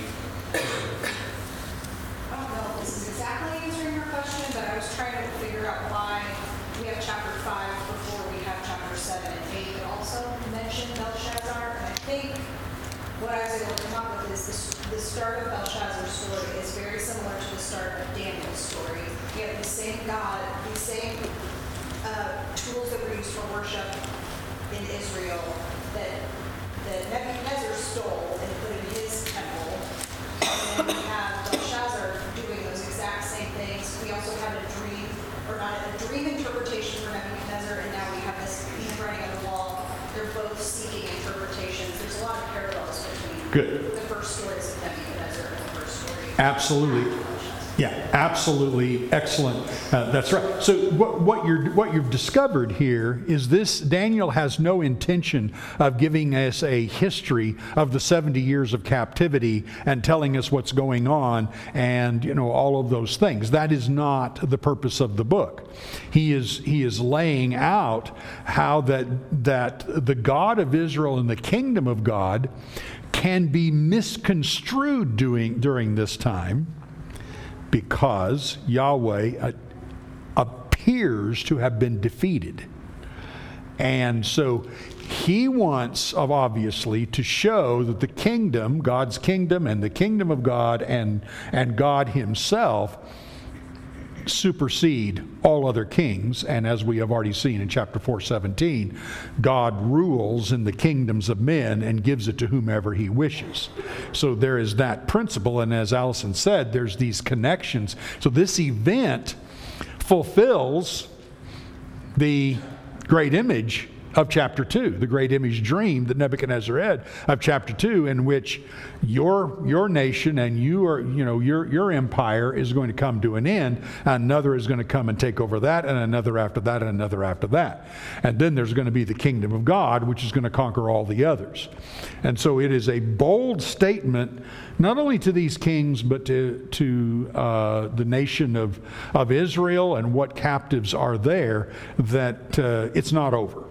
I 2.32 2.36
don't 2.36 2.48
know 2.48 2.64
if 2.72 2.80
this 2.80 2.96
is 2.96 3.08
exactly 3.12 3.58
answering 3.68 3.94
your 3.94 4.08
question, 4.08 4.44
but 4.56 4.64
I 4.68 4.76
was 4.76 4.88
trying 4.96 5.12
to 5.12 5.28
figure 5.36 5.66
out 5.68 5.90
why 5.92 6.24
we 6.80 6.88
have 6.88 7.04
chapter 7.04 7.32
five 7.44 7.76
before 7.92 8.24
we 8.32 8.40
have 8.44 8.56
chapter 8.64 8.96
seven 8.96 9.30
and 9.30 9.44
eight 9.56 9.74
that 9.76 9.84
also 9.92 10.24
mention 10.50 10.88
Belshazzar. 10.96 11.76
And 11.76 11.86
I 11.92 11.96
think 12.08 12.32
what 13.20 13.30
I 13.36 13.44
was 13.44 13.60
able 13.60 13.76
to 13.76 13.82
come 13.92 14.06
up 14.06 14.22
with 14.22 14.32
is 14.32 14.72
the 14.88 14.98
start 14.98 15.44
of 15.44 15.52
Belshazzar's 15.52 16.10
story 16.10 16.58
is 16.58 16.72
very 16.76 16.98
similar 16.98 17.36
to 17.36 17.50
the 17.52 17.60
start 17.60 18.00
of 18.00 18.08
Daniel's 18.16 18.56
story. 18.56 19.04
We 19.36 19.42
have 19.42 19.58
the 19.60 19.68
same 19.68 20.00
God, 20.06 20.40
the 20.72 20.78
same 20.78 21.20
uh, 22.04 22.32
tools 22.56 22.88
that 22.90 23.00
were 23.04 23.14
used 23.14 23.30
for 23.36 23.44
worship 23.52 23.86
in 24.72 24.82
Israel 24.96 25.40
that, 25.94 26.16
that 26.92 27.08
Nebuchadnezzar 27.08 27.72
stole 27.72 28.36
and 28.36 28.50
put 28.60 28.70
in 28.76 28.84
his 28.92 29.24
temple. 29.32 29.72
And 30.44 30.88
then 30.88 30.96
we 30.96 31.02
have 31.08 31.50
Belshazzar 31.50 32.20
doing 32.36 32.62
those 32.64 32.84
exact 32.86 33.24
same 33.24 33.48
things. 33.56 33.88
We 34.04 34.12
also 34.12 34.36
have 34.44 34.52
a 34.52 34.64
dream, 34.76 35.08
or 35.48 35.56
not 35.56 35.72
a 35.72 36.06
dream 36.06 36.28
interpretation 36.36 37.00
for 37.00 37.12
Nebuchadnezzar, 37.12 37.78
and 37.80 37.92
now 37.92 38.12
we 38.12 38.20
have 38.28 38.36
this 38.40 38.68
handwriting 38.68 39.24
on 39.24 39.32
the 39.40 39.48
wall. 39.48 39.86
They're 40.14 40.32
both 40.36 40.60
seeking 40.60 41.08
interpretations. 41.16 41.98
There's 41.98 42.20
a 42.20 42.24
lot 42.24 42.36
of 42.36 42.44
parallels 42.52 43.08
between 43.08 43.50
Good. 43.50 43.96
the 43.96 44.00
first 44.12 44.36
stories 44.36 44.76
of 44.76 44.82
Nebuchadnezzar 44.84 45.46
and 45.48 45.64
the 45.64 45.80
first 45.80 46.04
story. 46.04 46.28
Absolutely. 46.38 47.21
Yeah, 47.78 48.10
absolutely 48.12 49.10
excellent. 49.12 49.56
Uh, 49.92 50.10
that's 50.10 50.30
right. 50.30 50.62
So 50.62 50.90
what, 50.90 51.22
what 51.22 51.46
you're 51.46 51.70
what 51.70 51.94
you've 51.94 52.10
discovered 52.10 52.72
here 52.72 53.24
is 53.26 53.48
this 53.48 53.80
Daniel 53.80 54.30
has 54.30 54.58
no 54.58 54.82
intention 54.82 55.54
of 55.78 55.96
giving 55.96 56.34
us 56.34 56.62
a 56.62 56.84
history 56.84 57.56
of 57.74 57.92
the 57.92 58.00
70 58.00 58.38
years 58.40 58.74
of 58.74 58.84
captivity 58.84 59.64
and 59.86 60.04
telling 60.04 60.36
us 60.36 60.52
what's 60.52 60.72
going 60.72 61.08
on 61.08 61.48
and 61.72 62.22
you 62.26 62.34
know 62.34 62.50
all 62.50 62.78
of 62.78 62.90
those 62.90 63.16
things. 63.16 63.52
That 63.52 63.72
is 63.72 63.88
not 63.88 64.50
the 64.50 64.58
purpose 64.58 65.00
of 65.00 65.16
the 65.16 65.24
book. 65.24 65.66
He 66.10 66.34
is 66.34 66.58
he 66.58 66.82
is 66.82 67.00
laying 67.00 67.54
out 67.54 68.14
how 68.44 68.82
that 68.82 69.44
that 69.44 69.84
the 69.86 70.14
God 70.14 70.58
of 70.58 70.74
Israel 70.74 71.18
and 71.18 71.30
the 71.30 71.36
kingdom 71.36 71.88
of 71.88 72.04
God 72.04 72.50
can 73.12 73.46
be 73.46 73.70
misconstrued 73.70 75.16
doing, 75.16 75.58
during 75.58 75.94
this 75.94 76.16
time 76.16 76.66
because 77.72 78.58
Yahweh 78.68 79.38
uh, 79.40 79.52
appears 80.36 81.42
to 81.44 81.56
have 81.56 81.80
been 81.80 82.00
defeated. 82.00 82.66
And 83.80 84.24
so 84.24 84.64
he 85.08 85.48
wants, 85.48 86.14
obviously, 86.14 87.06
to 87.06 87.22
show 87.24 87.82
that 87.82 87.98
the 87.98 88.06
kingdom, 88.06 88.80
God's 88.80 89.18
kingdom, 89.18 89.66
and 89.66 89.82
the 89.82 89.90
kingdom 89.90 90.30
of 90.30 90.44
God, 90.44 90.82
and, 90.82 91.24
and 91.50 91.76
God 91.76 92.10
Himself 92.10 92.96
supersede 94.28 95.22
all 95.42 95.66
other 95.66 95.84
kings. 95.84 96.44
And 96.44 96.66
as 96.66 96.84
we 96.84 96.98
have 96.98 97.10
already 97.10 97.32
seen 97.32 97.60
in 97.60 97.68
chapter 97.68 97.98
417, 97.98 98.98
God 99.40 99.80
rules 99.82 100.52
in 100.52 100.64
the 100.64 100.72
kingdoms 100.72 101.28
of 101.28 101.40
men 101.40 101.82
and 101.82 102.02
gives 102.02 102.28
it 102.28 102.38
to 102.38 102.46
whomever 102.46 102.94
he 102.94 103.08
wishes. 103.08 103.68
So 104.12 104.34
there 104.34 104.58
is 104.58 104.76
that 104.76 105.08
principle. 105.08 105.60
And 105.60 105.72
as 105.72 105.92
Allison 105.92 106.34
said, 106.34 106.72
there's 106.72 106.96
these 106.96 107.20
connections. 107.20 107.96
So 108.20 108.30
this 108.30 108.58
event 108.58 109.34
fulfills 109.98 111.08
the 112.16 112.56
great 113.06 113.34
image 113.34 113.88
of 114.14 114.28
chapter 114.28 114.64
2, 114.64 114.90
the 114.90 115.06
great 115.06 115.32
image 115.32 115.62
dream 115.62 116.06
that 116.06 116.16
Nebuchadnezzar 116.16 116.78
had 116.78 117.04
of 117.26 117.40
chapter 117.40 117.72
2 117.72 118.06
in 118.06 118.24
which 118.24 118.60
your 119.02 119.62
your 119.66 119.88
nation 119.88 120.38
and 120.38 120.58
you 120.58 120.86
are, 120.86 121.00
you 121.00 121.24
know, 121.24 121.40
your 121.40 121.66
your 121.72 121.90
empire 121.92 122.54
is 122.54 122.72
going 122.72 122.88
to 122.88 122.94
come 122.94 123.20
to 123.22 123.36
an 123.36 123.46
end, 123.46 123.82
another 124.04 124.54
is 124.54 124.66
going 124.66 124.78
to 124.78 124.84
come 124.84 125.08
and 125.08 125.18
take 125.18 125.40
over 125.40 125.60
that 125.60 125.84
and 125.84 125.98
another 125.98 126.38
after 126.38 126.60
that 126.60 126.82
and 126.82 126.90
another 126.90 127.24
after 127.24 127.46
that. 127.48 127.88
And 128.22 128.38
then 128.38 128.54
there's 128.54 128.74
going 128.74 128.86
to 128.86 128.92
be 128.92 129.04
the 129.04 129.14
kingdom 129.14 129.52
of 129.52 129.64
God 129.64 130.04
which 130.04 130.24
is 130.24 130.32
going 130.32 130.44
to 130.44 130.50
conquer 130.50 130.90
all 130.90 131.04
the 131.04 131.24
others. 131.24 131.68
And 132.22 132.38
so 132.38 132.60
it 132.60 132.70
is 132.70 132.88
a 132.88 133.00
bold 133.00 133.62
statement 133.62 134.42
not 134.78 134.98
only 134.98 135.18
to 135.18 135.32
these 135.32 135.56
kings 135.56 136.02
but 136.02 136.24
to 136.26 136.66
to 136.72 137.30
uh, 137.34 137.88
the 137.88 138.04
nation 138.04 138.56
of 138.56 138.80
of 139.14 139.32
Israel 139.32 139.96
and 139.96 140.12
what 140.12 140.36
captives 140.36 140.94
are 140.94 141.18
there 141.18 141.72
that 141.98 142.58
uh, 142.58 142.88
it's 142.94 143.12
not 143.12 143.34
over 143.34 143.64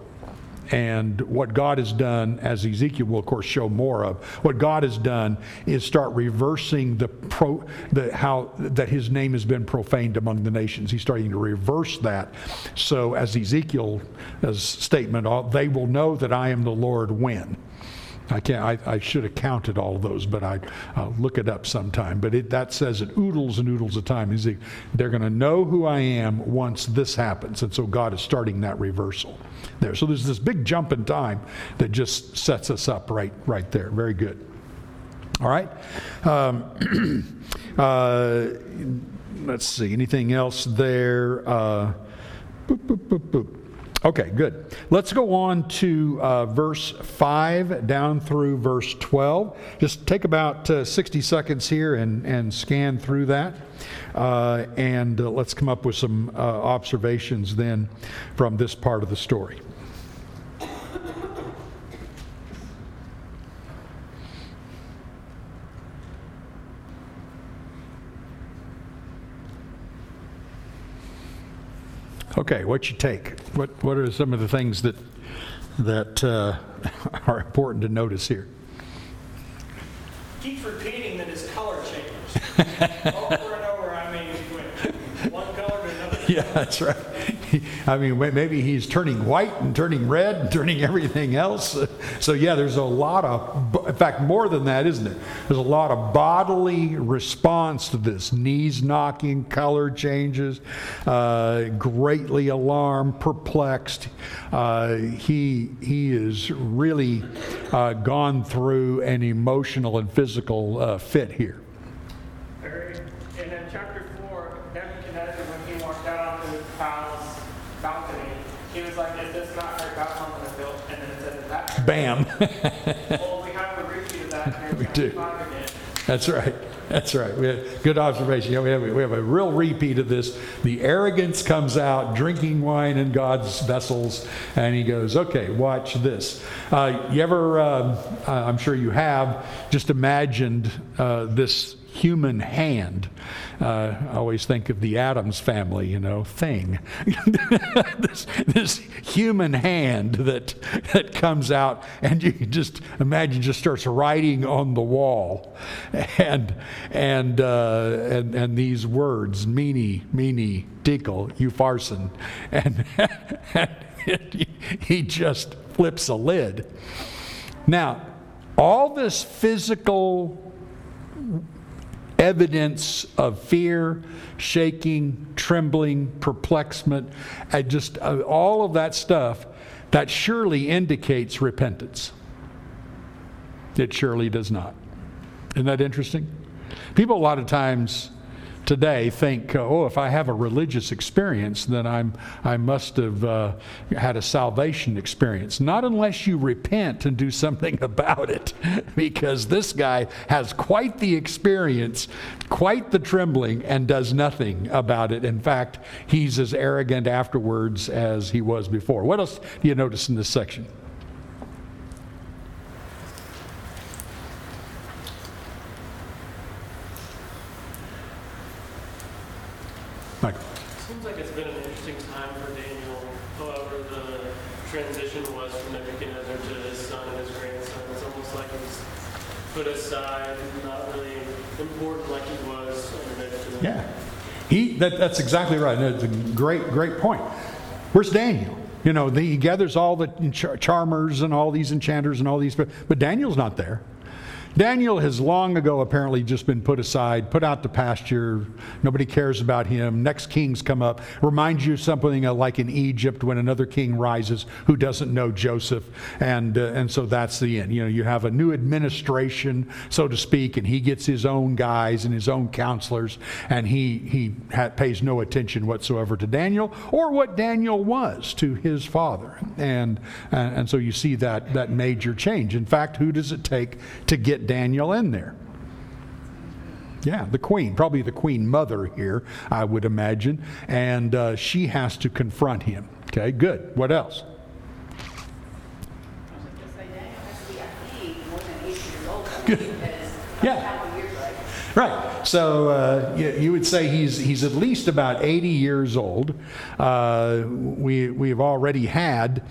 and 0.71 1.19
what 1.21 1.53
God 1.53 1.77
has 1.77 1.91
done, 1.91 2.39
as 2.39 2.65
Ezekiel 2.65 3.05
will 3.05 3.19
of 3.19 3.25
course 3.25 3.45
show 3.45 3.67
more 3.67 4.05
of, 4.05 4.23
what 4.43 4.57
God 4.57 4.83
has 4.83 4.97
done 4.97 5.37
is 5.65 5.83
start 5.83 6.13
reversing 6.13 6.97
the 6.97 7.07
pro, 7.07 7.63
the 7.91 8.15
how 8.15 8.51
that 8.57 8.89
His 8.89 9.09
name 9.09 9.33
has 9.33 9.45
been 9.45 9.65
profaned 9.65 10.17
among 10.17 10.43
the 10.43 10.51
nations. 10.51 10.91
He's 10.91 11.01
starting 11.01 11.29
to 11.31 11.37
reverse 11.37 11.97
that. 11.99 12.33
So, 12.75 13.13
as 13.15 13.35
Ezekiel's 13.35 14.01
statement, 14.55 15.27
uh, 15.27 15.41
they 15.43 15.67
will 15.67 15.87
know 15.87 16.15
that 16.15 16.31
I 16.31 16.49
am 16.49 16.63
the 16.63 16.71
Lord 16.71 17.11
when. 17.11 17.57
I 18.31 18.39
can't. 18.39 18.63
I, 18.63 18.93
I 18.93 18.99
should 18.99 19.23
have 19.23 19.35
counted 19.35 19.77
all 19.77 19.97
those, 19.99 20.25
but 20.25 20.43
I, 20.43 20.59
I'll 20.95 21.13
look 21.19 21.37
it 21.37 21.49
up 21.49 21.67
sometime. 21.67 22.19
But 22.19 22.33
it, 22.33 22.49
that 22.49 22.71
says 22.73 23.01
it 23.01 23.17
oodles 23.17 23.59
and 23.59 23.67
oodles 23.67 23.97
of 23.97 24.05
time. 24.05 24.31
He's, 24.31 24.47
they're 24.93 25.09
going 25.09 25.21
to 25.21 25.29
know 25.29 25.65
who 25.65 25.85
I 25.85 25.99
am 25.99 26.45
once 26.51 26.85
this 26.85 27.13
happens, 27.13 27.61
and 27.61 27.73
so 27.73 27.85
God 27.85 28.13
is 28.13 28.21
starting 28.21 28.61
that 28.61 28.79
reversal 28.79 29.37
there. 29.81 29.95
So 29.95 30.05
there's 30.05 30.25
this 30.25 30.39
big 30.39 30.63
jump 30.63 30.93
in 30.93 31.03
time 31.03 31.41
that 31.77 31.91
just 31.91 32.37
sets 32.37 32.69
us 32.69 32.87
up 32.87 33.11
right, 33.11 33.33
right 33.45 33.69
there. 33.71 33.89
Very 33.89 34.13
good. 34.13 34.47
All 35.41 35.49
right. 35.49 35.69
Um, 36.25 37.43
uh, 37.77 38.47
let's 39.43 39.65
see. 39.65 39.91
Anything 39.91 40.33
else 40.33 40.65
there? 40.65 41.47
Uh, 41.47 41.93
boop, 42.67 42.77
boop, 42.77 43.19
boop. 43.19 43.60
Okay, 44.03 44.31
good. 44.35 44.65
Let's 44.89 45.13
go 45.13 45.31
on 45.35 45.67
to 45.67 46.19
uh, 46.23 46.47
verse 46.47 46.89
5 46.89 47.85
down 47.85 48.19
through 48.19 48.57
verse 48.57 48.95
12. 48.95 49.55
Just 49.77 50.07
take 50.07 50.23
about 50.23 50.67
uh, 50.71 50.83
60 50.83 51.21
seconds 51.21 51.69
here 51.69 51.93
and, 51.93 52.25
and 52.25 52.51
scan 52.51 52.97
through 52.97 53.27
that. 53.27 53.53
Uh, 54.15 54.65
and 54.75 55.21
uh, 55.21 55.29
let's 55.29 55.53
come 55.53 55.69
up 55.69 55.85
with 55.85 55.95
some 55.95 56.31
uh, 56.35 56.39
observations 56.39 57.55
then 57.55 57.89
from 58.35 58.57
this 58.57 58.73
part 58.73 59.03
of 59.03 59.09
the 59.11 59.15
story. 59.15 59.59
Okay, 72.37 72.63
what 72.63 72.89
you 72.89 72.95
take? 72.95 73.39
What 73.55 73.69
what 73.83 73.97
are 73.97 74.09
some 74.09 74.33
of 74.33 74.39
the 74.39 74.47
things 74.47 74.81
that 74.83 74.95
that 75.79 76.23
uh, 76.23 76.57
are 77.27 77.39
important 77.39 77.81
to 77.81 77.89
notice 77.89 78.27
here? 78.27 78.47
Keeps 80.41 80.63
repeating 80.63 81.17
that 81.17 81.27
his 81.27 81.49
color 81.49 81.83
changes. 81.83 82.37
over 83.15 83.53
and 83.55 83.65
over, 83.65 83.91
I 83.91 84.11
mean, 84.13 84.29
with 84.53 85.31
one 85.31 85.53
color 85.55 85.81
to 85.81 85.95
another. 85.95 86.20
Yeah, 86.35 86.43
that's 86.53 86.79
right. 86.79 86.95
I 87.85 87.97
mean, 87.97 88.17
maybe 88.17 88.61
he's 88.61 88.87
turning 88.87 89.25
white 89.25 89.53
and 89.59 89.75
turning 89.75 90.07
red 90.07 90.37
and 90.37 90.49
turning 90.49 90.81
everything 90.89 91.35
else. 91.35 91.77
So, 92.21 92.31
yeah, 92.31 92.55
there's 92.55 92.77
a 92.77 92.83
lot 92.83 93.25
of, 93.25 93.85
in 93.85 93.95
fact, 93.95 94.21
more 94.21 94.47
than 94.47 94.63
that, 94.65 94.87
isn't 94.87 95.07
it? 95.07 95.17
There's 95.49 95.57
a 95.57 95.61
lot 95.61 95.91
of 95.91 96.13
bodily 96.13 96.95
response 96.95 97.89
to 97.89 97.97
this 97.97 98.31
knees 98.31 98.81
knocking, 98.81 99.43
color 99.43 99.91
changes, 99.91 100.61
uh, 101.05 101.65
greatly 101.77 102.47
alarmed, 102.47 103.19
perplexed. 103.19 104.07
Uh, 104.53 104.95
he, 104.95 105.71
he 105.81 106.13
is 106.13 106.49
really 106.49 107.23
uh, 107.73 107.91
gone 107.91 108.45
through 108.45 109.01
an 109.01 109.21
emotional 109.21 109.97
and 109.97 110.09
physical 110.09 110.79
uh, 110.79 110.97
fit 110.97 111.33
here. 111.33 111.59
Very- 112.61 112.95
And 113.37 113.51
then 113.51 113.65
chapter 113.69 114.05
four, 114.29 114.57
Nebuchadnezzar, 114.73 115.43
when 115.45 115.75
he 115.77 115.83
walked 115.83 116.07
out 116.07 116.39
onto 116.39 116.55
his 116.57 116.65
palace 116.77 117.39
balcony, 117.81 118.19
he 118.73 118.81
was 118.81 118.95
like, 118.97 119.11
is 119.23 119.33
this 119.33 119.55
not 119.55 119.81
our 119.81 119.95
God 119.95 120.09
I'm 120.17 120.31
gonna 120.43 120.57
build? 120.57 120.75
And 120.89 121.01
then 121.01 121.09
it 121.09 121.19
said, 121.21 121.43
is 121.43 121.49
that? 121.49 121.70
Bam. 121.85 122.25
Well, 122.25 123.43
we 123.43 123.51
have 123.51 123.77
a 123.79 123.83
repeat 123.87 124.21
of 124.21 124.29
that 124.31 124.77
We 124.77 124.85
do. 124.87 125.11
That's 126.07 126.27
right. 126.27 126.55
That's 126.89 127.15
right. 127.15 127.35
We 127.37 127.47
have, 127.47 127.83
good 127.83 127.97
observation. 127.97 128.51
Yeah, 128.51 128.59
we 128.59 128.69
have, 128.69 128.81
we 128.81 129.01
have 129.01 129.13
a 129.13 129.21
real 129.21 129.51
repeat 129.51 129.97
of 129.97 130.09
this. 130.09 130.37
The 130.63 130.81
arrogance 130.81 131.41
comes 131.41 131.77
out, 131.77 132.15
drinking 132.15 132.61
wine 132.61 132.97
in 132.97 133.13
God's 133.13 133.61
vessels, 133.61 134.27
and 134.57 134.75
he 134.75 134.83
goes, 134.83 135.15
"Okay, 135.15 135.49
watch 135.49 135.93
this." 135.95 136.43
Uh, 136.69 137.07
you 137.11 137.21
ever? 137.21 137.61
Um, 137.61 137.97
uh, 138.27 138.31
I'm 138.31 138.57
sure 138.57 138.75
you 138.75 138.89
have. 138.89 139.45
Just 139.69 139.89
imagined 139.89 140.69
uh, 140.97 141.25
this 141.25 141.75
human 141.91 142.39
hand. 142.39 143.09
Uh, 143.59 143.95
I 144.09 144.15
always 144.15 144.45
think 144.45 144.69
of 144.69 144.79
the 144.79 144.97
Addams 144.97 145.39
family, 145.39 145.87
you 145.87 145.99
know, 145.99 146.23
thing. 146.23 146.79
this, 147.99 148.25
this 148.47 148.77
human 148.77 149.53
hand 149.53 150.15
that 150.15 150.55
that 150.93 151.13
comes 151.13 151.51
out, 151.51 151.83
and 152.01 152.23
you 152.23 152.31
just 152.31 152.81
imagine 152.99 153.41
just 153.41 153.59
starts 153.59 153.85
writing 153.85 154.45
on 154.45 154.73
the 154.73 154.81
wall, 154.81 155.55
and 156.17 156.55
and 156.91 157.39
uh, 157.41 157.97
and 158.09 158.33
and 158.33 158.57
these 158.57 158.87
words, 158.87 159.45
meanie, 159.45 160.03
meanie, 160.15 160.65
tickle, 160.83 161.29
you 161.37 161.49
farson, 161.49 162.09
and, 162.51 162.85
and 163.53 164.47
he 164.79 165.01
just 165.01 165.55
flips 165.73 166.07
a 166.07 166.15
lid. 166.15 166.65
Now, 167.67 168.07
all 168.57 168.93
this 168.93 169.23
physical 169.23 170.50
evidence 172.21 173.05
of 173.17 173.39
fear, 173.39 174.01
shaking, 174.37 175.27
trembling, 175.35 176.11
perplexment, 176.19 177.09
and 177.51 177.67
just 177.69 177.97
uh, 177.97 178.19
all 178.21 178.63
of 178.63 178.73
that 178.73 178.93
stuff, 178.93 179.47
that 179.89 180.09
surely 180.09 180.69
indicates 180.69 181.41
repentance. 181.41 182.13
It 183.75 183.91
surely 183.91 184.29
does 184.29 184.51
not. 184.51 184.75
Isn't 185.55 185.65
that 185.65 185.81
interesting? 185.81 186.27
People 186.95 187.17
a 187.17 187.19
lot 187.19 187.39
of 187.39 187.47
times 187.47 188.11
today 188.65 189.09
think, 189.09 189.55
uh, 189.55 189.65
oh, 189.65 189.85
if 189.85 189.97
I 189.97 190.09
have 190.09 190.29
a 190.29 190.33
religious 190.33 190.91
experience, 190.91 191.65
then 191.65 191.85
I'm, 191.85 192.13
I 192.43 192.57
must 192.57 192.97
have 192.97 193.23
uh, 193.23 193.53
had 193.91 194.17
a 194.17 194.21
salvation 194.21 194.97
experience. 194.97 195.59
Not 195.59 195.83
unless 195.83 196.27
you 196.27 196.37
repent 196.37 197.05
and 197.05 197.17
do 197.17 197.31
something 197.31 197.77
about 197.81 198.29
it, 198.29 198.53
because 198.95 199.47
this 199.47 199.73
guy 199.73 200.07
has 200.29 200.53
quite 200.53 200.99
the 200.99 201.15
experience, 201.15 202.07
quite 202.49 202.91
the 202.91 202.99
trembling, 202.99 203.63
and 203.63 203.87
does 203.87 204.13
nothing 204.13 204.67
about 204.69 205.11
it. 205.11 205.25
In 205.25 205.39
fact, 205.39 205.79
he's 206.07 206.39
as 206.39 206.53
arrogant 206.53 207.07
afterwards 207.07 207.89
as 207.89 208.31
he 208.31 208.41
was 208.41 208.67
before. 208.67 209.03
What 209.03 209.19
else 209.19 209.39
do 209.61 209.67
you 209.67 209.75
notice 209.75 210.09
in 210.09 210.15
this 210.15 210.29
section? 210.29 210.67
Michael. 220.21 220.41
Seems 220.87 221.03
like 221.03 221.17
it's 221.17 221.31
been 221.31 221.47
an 221.47 221.55
interesting 221.55 221.95
time 222.13 222.29
for 222.35 222.53
Daniel. 222.53 223.01
However, 223.39 223.83
the 223.89 224.31
transition 224.69 225.23
was 225.35 225.51
from 225.55 225.73
Nebuchadnezzar 225.73 226.37
to 226.37 226.53
his 226.69 226.77
son 226.77 227.07
and 227.09 227.17
his 227.17 227.31
grandson. 227.37 227.81
It's 227.91 228.03
almost 228.03 228.35
like 228.35 228.51
he's 228.51 228.83
put 229.53 229.65
aside, 229.65 230.37
not 230.63 230.93
really 230.93 231.17
important 231.59 232.11
like 232.11 232.23
he 232.23 232.47
was 232.47 232.93
under 232.93 233.23
Nebuchadnezzar. 233.23 233.63
Yeah. 233.63 233.93
He, 234.49 234.70
that, 234.81 234.97
that's 234.97 235.19
exactly 235.19 235.57
right. 235.57 235.77
That's 235.77 236.03
a 236.03 236.07
great, 236.07 236.63
great 236.69 236.97
point. 236.97 237.21
Where's 237.93 238.09
Daniel? 238.09 238.57
You 238.83 238.93
know, 238.93 239.09
the, 239.09 239.21
he 239.21 239.37
gathers 239.37 239.75
all 239.75 239.95
the 239.95 240.07
char- 240.31 240.57
charmers 240.57 241.21
and 241.21 241.33
all 241.33 241.51
these 241.51 241.71
enchanters 241.71 242.19
and 242.19 242.27
all 242.27 242.39
these, 242.39 242.55
but, 242.55 242.67
but 242.87 242.97
Daniel's 242.97 243.37
not 243.37 243.57
there. 243.57 243.81
Daniel 244.57 244.99
has 244.99 245.21
long 245.21 245.55
ago 245.55 245.79
apparently 245.79 246.23
just 246.23 246.45
been 246.45 246.61
put 246.61 246.79
aside, 246.79 247.31
put 247.31 247.43
out 247.43 247.63
to 247.63 247.69
pasture. 247.69 248.45
Nobody 248.83 249.05
cares 249.05 249.39
about 249.39 249.67
him. 249.67 250.03
Next 250.03 250.27
kings 250.27 250.61
come 250.61 250.81
up. 250.81 251.01
Reminds 251.21 251.65
you 251.65 251.73
of 251.73 251.81
something 251.81 252.25
uh, 252.25 252.33
like 252.33 252.59
in 252.59 252.69
Egypt 252.69 253.23
when 253.23 253.37
another 253.37 253.65
king 253.65 253.97
rises 253.97 254.45
who 254.65 254.75
doesn't 254.75 255.13
know 255.13 255.31
Joseph, 255.31 255.85
and 256.19 256.57
uh, 256.57 256.73
and 256.73 256.91
so 256.91 257.05
that's 257.05 257.39
the 257.39 257.61
end. 257.61 257.73
You 257.73 257.83
know, 257.83 257.87
you 257.87 258.03
have 258.03 258.25
a 258.25 258.31
new 258.31 258.51
administration, 258.51 259.71
so 259.89 260.07
to 260.07 260.17
speak, 260.17 260.57
and 260.57 260.67
he 260.67 260.81
gets 260.81 261.05
his 261.05 261.25
own 261.25 261.55
guys 261.55 262.03
and 262.03 262.13
his 262.13 262.27
own 262.27 262.49
counselors, 262.49 263.17
and 263.49 263.67
he 263.67 263.99
he 263.99 264.35
ha- 264.53 264.69
pays 264.69 265.01
no 265.01 265.21
attention 265.21 265.65
whatsoever 265.65 266.17
to 266.17 266.27
Daniel 266.27 266.73
or 266.91 267.11
what 267.11 267.37
Daniel 267.37 267.83
was 267.83 268.33
to 268.35 268.55
his 268.55 268.85
father, 268.85 269.37
and 269.57 269.99
and, 270.31 270.57
and 270.57 270.69
so 270.69 270.77
you 270.77 270.91
see 270.91 271.15
that 271.15 271.53
that 271.53 271.69
major 271.69 272.13
change. 272.13 272.53
In 272.53 272.65
fact, 272.65 272.97
who 272.97 273.11
does 273.13 273.31
it 273.31 273.43
take 273.45 273.77
to 274.07 274.17
get 274.17 274.40
Daniel 274.45 274.93
in 274.93 275.11
there? 275.11 275.35
Yeah, 277.03 277.25
the 277.25 277.39
queen, 277.39 277.75
probably 277.75 278.01
the 278.03 278.11
queen 278.11 278.47
mother 278.47 278.85
here, 278.85 279.23
I 279.49 279.63
would 279.65 279.85
imagine, 279.85 280.43
and 280.67 281.15
uh, 281.15 281.35
she 281.35 281.67
has 281.67 281.97
to 281.97 282.09
confront 282.09 282.63
him. 282.63 282.87
Okay, 283.07 283.31
good. 283.31 283.75
What 283.75 283.91
else? 283.91 284.21
I 284.21 284.93
was 286.35 286.45
just 286.63 286.75
say, 286.75 286.85
Daniel 286.93 287.11
has 287.27 287.47
to 287.47 287.53
be, 287.53 287.59
I 287.59 287.65
think, 287.99 288.27
more 288.29 288.39
than 288.39 288.53
eighty 288.65 288.79
years 288.79 289.07
old. 289.09 289.27
Because, 289.45 289.59
Yeah. 290.43 290.59
how 290.59 290.85
many 290.85 291.01
years, 291.01 291.17
right? 291.75 292.27
So 292.27 292.69
uh, 292.69 293.15
you, 293.17 293.29
you 293.31 293.51
would 293.51 293.65
say 293.65 293.87
he's 293.87 294.17
he's 294.19 294.43
at 294.43 294.51
least 294.51 294.87
about 294.87 295.23
80 295.23 295.47
years 295.47 295.97
old. 295.97 296.35
Uh, 296.77 297.43
we 297.47 298.11
we've 298.11 298.39
already 298.41 298.85
had. 298.85 299.43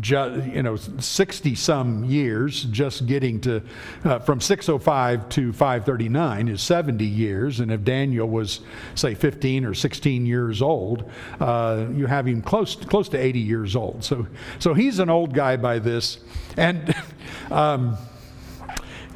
Ju- 0.00 0.42
you 0.52 0.62
know, 0.62 0.76
60 0.76 1.54
some 1.54 2.04
years 2.04 2.64
just 2.64 3.06
getting 3.06 3.40
to 3.40 3.62
uh, 4.04 4.18
from 4.20 4.40
605 4.40 5.28
to 5.30 5.52
539 5.52 6.48
is 6.48 6.62
70 6.62 7.04
years. 7.04 7.60
And 7.60 7.72
if 7.72 7.82
Daniel 7.82 8.28
was, 8.28 8.60
say, 8.94 9.14
15 9.14 9.64
or 9.64 9.74
16 9.74 10.26
years 10.26 10.62
old, 10.62 11.10
uh, 11.40 11.86
you 11.92 12.06
have 12.06 12.26
him 12.26 12.42
close, 12.42 12.76
close 12.76 13.08
to 13.10 13.18
80 13.18 13.38
years 13.40 13.74
old. 13.74 14.04
So, 14.04 14.26
so 14.58 14.74
he's 14.74 14.98
an 14.98 15.10
old 15.10 15.34
guy 15.34 15.56
by 15.56 15.78
this. 15.78 16.18
And 16.56 16.94
um, 17.50 17.96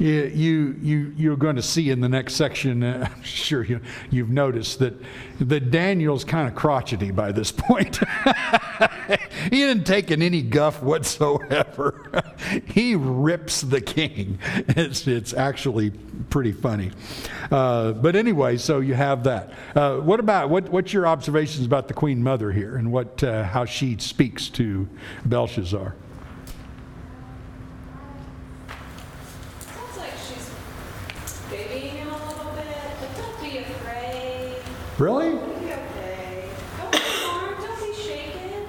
you, 0.01 0.31
you, 0.33 0.75
you, 0.81 1.13
you're 1.15 1.37
going 1.37 1.57
to 1.57 1.61
see 1.61 1.91
in 1.91 2.01
the 2.01 2.09
next 2.09 2.33
section, 2.33 2.81
uh, 2.81 3.07
I'm 3.15 3.23
sure 3.23 3.63
you, 3.63 3.81
you've 4.09 4.31
noticed 4.31 4.79
that, 4.79 4.95
that 5.39 5.69
Daniel's 5.71 6.23
kind 6.23 6.47
of 6.47 6.55
crotchety 6.55 7.11
by 7.11 7.31
this 7.31 7.51
point. 7.51 7.99
he 9.43 9.49
didn't 9.49 9.85
take 9.85 10.11
in 10.11 10.21
any 10.21 10.41
guff 10.41 10.81
whatsoever. 10.81 12.23
he 12.65 12.95
rips 12.95 13.61
the 13.61 13.81
king. 13.81 14.39
It's, 14.81 15.05
it's 15.07 15.33
actually 15.33 15.91
pretty 16.29 16.51
funny. 16.53 16.91
Uh, 17.51 17.91
but 17.91 18.15
anyway, 18.15 18.57
so 18.57 18.79
you 18.79 18.93
have 18.93 19.23
that. 19.25 19.53
Uh, 19.75 19.97
what 19.97 20.19
about, 20.19 20.49
what, 20.49 20.69
what's 20.69 20.93
your 20.93 21.05
observations 21.05 21.65
about 21.65 21.87
the 21.87 21.93
Queen 21.93 22.23
Mother 22.23 22.51
here 22.51 22.77
and 22.77 22.91
what, 22.91 23.23
uh, 23.23 23.43
how 23.43 23.65
she 23.65 23.97
speaks 23.97 24.49
to 24.49 24.87
Belshazzar? 25.25 25.95
Sounds 29.59 29.97
like 29.97 30.13
she's 30.27 30.51
babying 31.49 31.97
him 31.97 32.07
a 32.09 32.27
little 32.27 32.51
bit, 32.53 32.65
but 32.99 33.17
don't 33.17 33.41
be 33.41 33.57
afraid. 33.57 34.55
Really? 34.97 35.27
It'll 35.27 35.47
be 35.47 35.65
okay. 35.73 36.49
Don't 36.77 36.91
be 36.91 36.99
alarmed, 37.23 37.57
don't 37.61 37.79
be 37.79 37.93
shaken. 37.93 38.67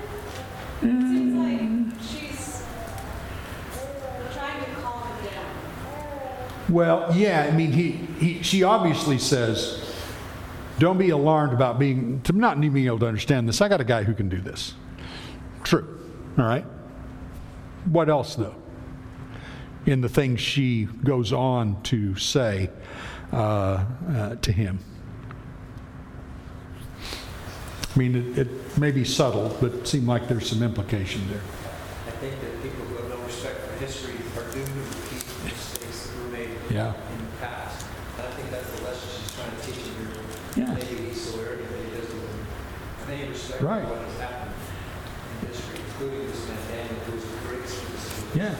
Seems 0.81 1.35
like 1.37 1.61
she's 2.03 2.63
trying 4.35 4.65
to 4.65 4.71
calm 4.81 5.03
him 5.09 5.25
down. 5.27 5.47
Well, 6.73 7.15
yeah, 7.15 7.47
I 7.47 7.55
mean, 7.55 7.71
he, 7.71 7.91
he, 8.19 8.43
she 8.43 8.63
obviously 8.63 9.19
says, 9.19 9.95
don't 10.79 10.97
be 10.97 11.11
alarmed 11.11 11.53
about 11.53 11.79
being, 11.79 12.23
to 12.23 12.33
not 12.33 12.59
being 12.59 12.87
able 12.87 12.99
to 13.01 13.07
understand 13.07 13.47
this. 13.47 13.61
I 13.61 13.69
got 13.69 13.83
a 13.83 13.85
guy 13.85 14.05
who 14.05 14.15
can 14.15 14.31
do 14.31 14.41
this. 14.41 14.73
True. 15.65 16.01
All 16.39 16.47
right. 16.47 16.65
What 17.85 18.09
else, 18.09 18.37
though? 18.37 18.55
In 19.85 20.01
the 20.01 20.09
things 20.09 20.41
she 20.41 20.85
goes 21.05 21.31
on 21.31 21.83
to 21.83 22.17
say 22.17 22.71
uh, 23.35 23.85
uh, 24.09 24.37
to 24.37 24.51
him. 24.51 24.79
I 27.95 27.99
mean, 27.99 28.17
it, 28.17 28.47
it 28.47 28.79
may 28.79 28.93
be 28.93 29.05
subtle, 29.05 29.55
but 29.61 29.75
it 29.75 29.87
seemed 29.87 30.07
like 30.07 30.27
there's 30.27 30.49
some 30.49 30.63
implication 30.63 31.29
there. 31.29 31.43
I 32.07 32.11
think 32.13 32.41
that 32.41 32.63
people 32.63 32.87
who 32.87 32.95
have 32.97 33.11
no 33.11 33.19
respect 33.27 33.61
for 33.61 33.75
history 33.75 34.15
are 34.39 34.51
doomed 34.51 34.67
to 34.67 34.81
repeat 34.81 35.45
mistakes 35.45 36.07
that 36.07 36.17
were 36.17 36.31
made 36.31 36.49
Yeah. 36.73 36.95
in 37.13 37.19
the 37.27 37.37
past. 37.41 37.87
And 38.19 38.27
I 38.27 38.31
think 38.31 38.51
that's 38.51 38.71
the 38.71 38.85
lesson 38.85 39.09
she's 39.21 39.35
trying 39.37 39.51
to 39.55 39.63
teach 39.67 39.85
here. 39.85 40.09
Yeah. 40.57 40.75
Maybe 40.75 41.09
he's 41.09 41.37
arrogant 41.37 41.69
that 41.71 41.85
he 41.85 41.91
doesn't 42.01 42.21
have 43.01 43.11
any 43.11 43.29
respect 43.29 43.63
Right. 43.63 43.85
what 43.85 43.99
has 43.99 44.19
happened 44.19 44.55
in 45.43 45.49
history, 45.49 45.79
including 45.87 46.27
this 46.27 46.49
man 46.49 46.59
Daniel, 46.69 46.95
who 47.05 47.13
was 47.13 47.25
the 47.25 47.49
greatest 47.49 47.83
of 47.83 48.37
Yeah. 48.37 48.55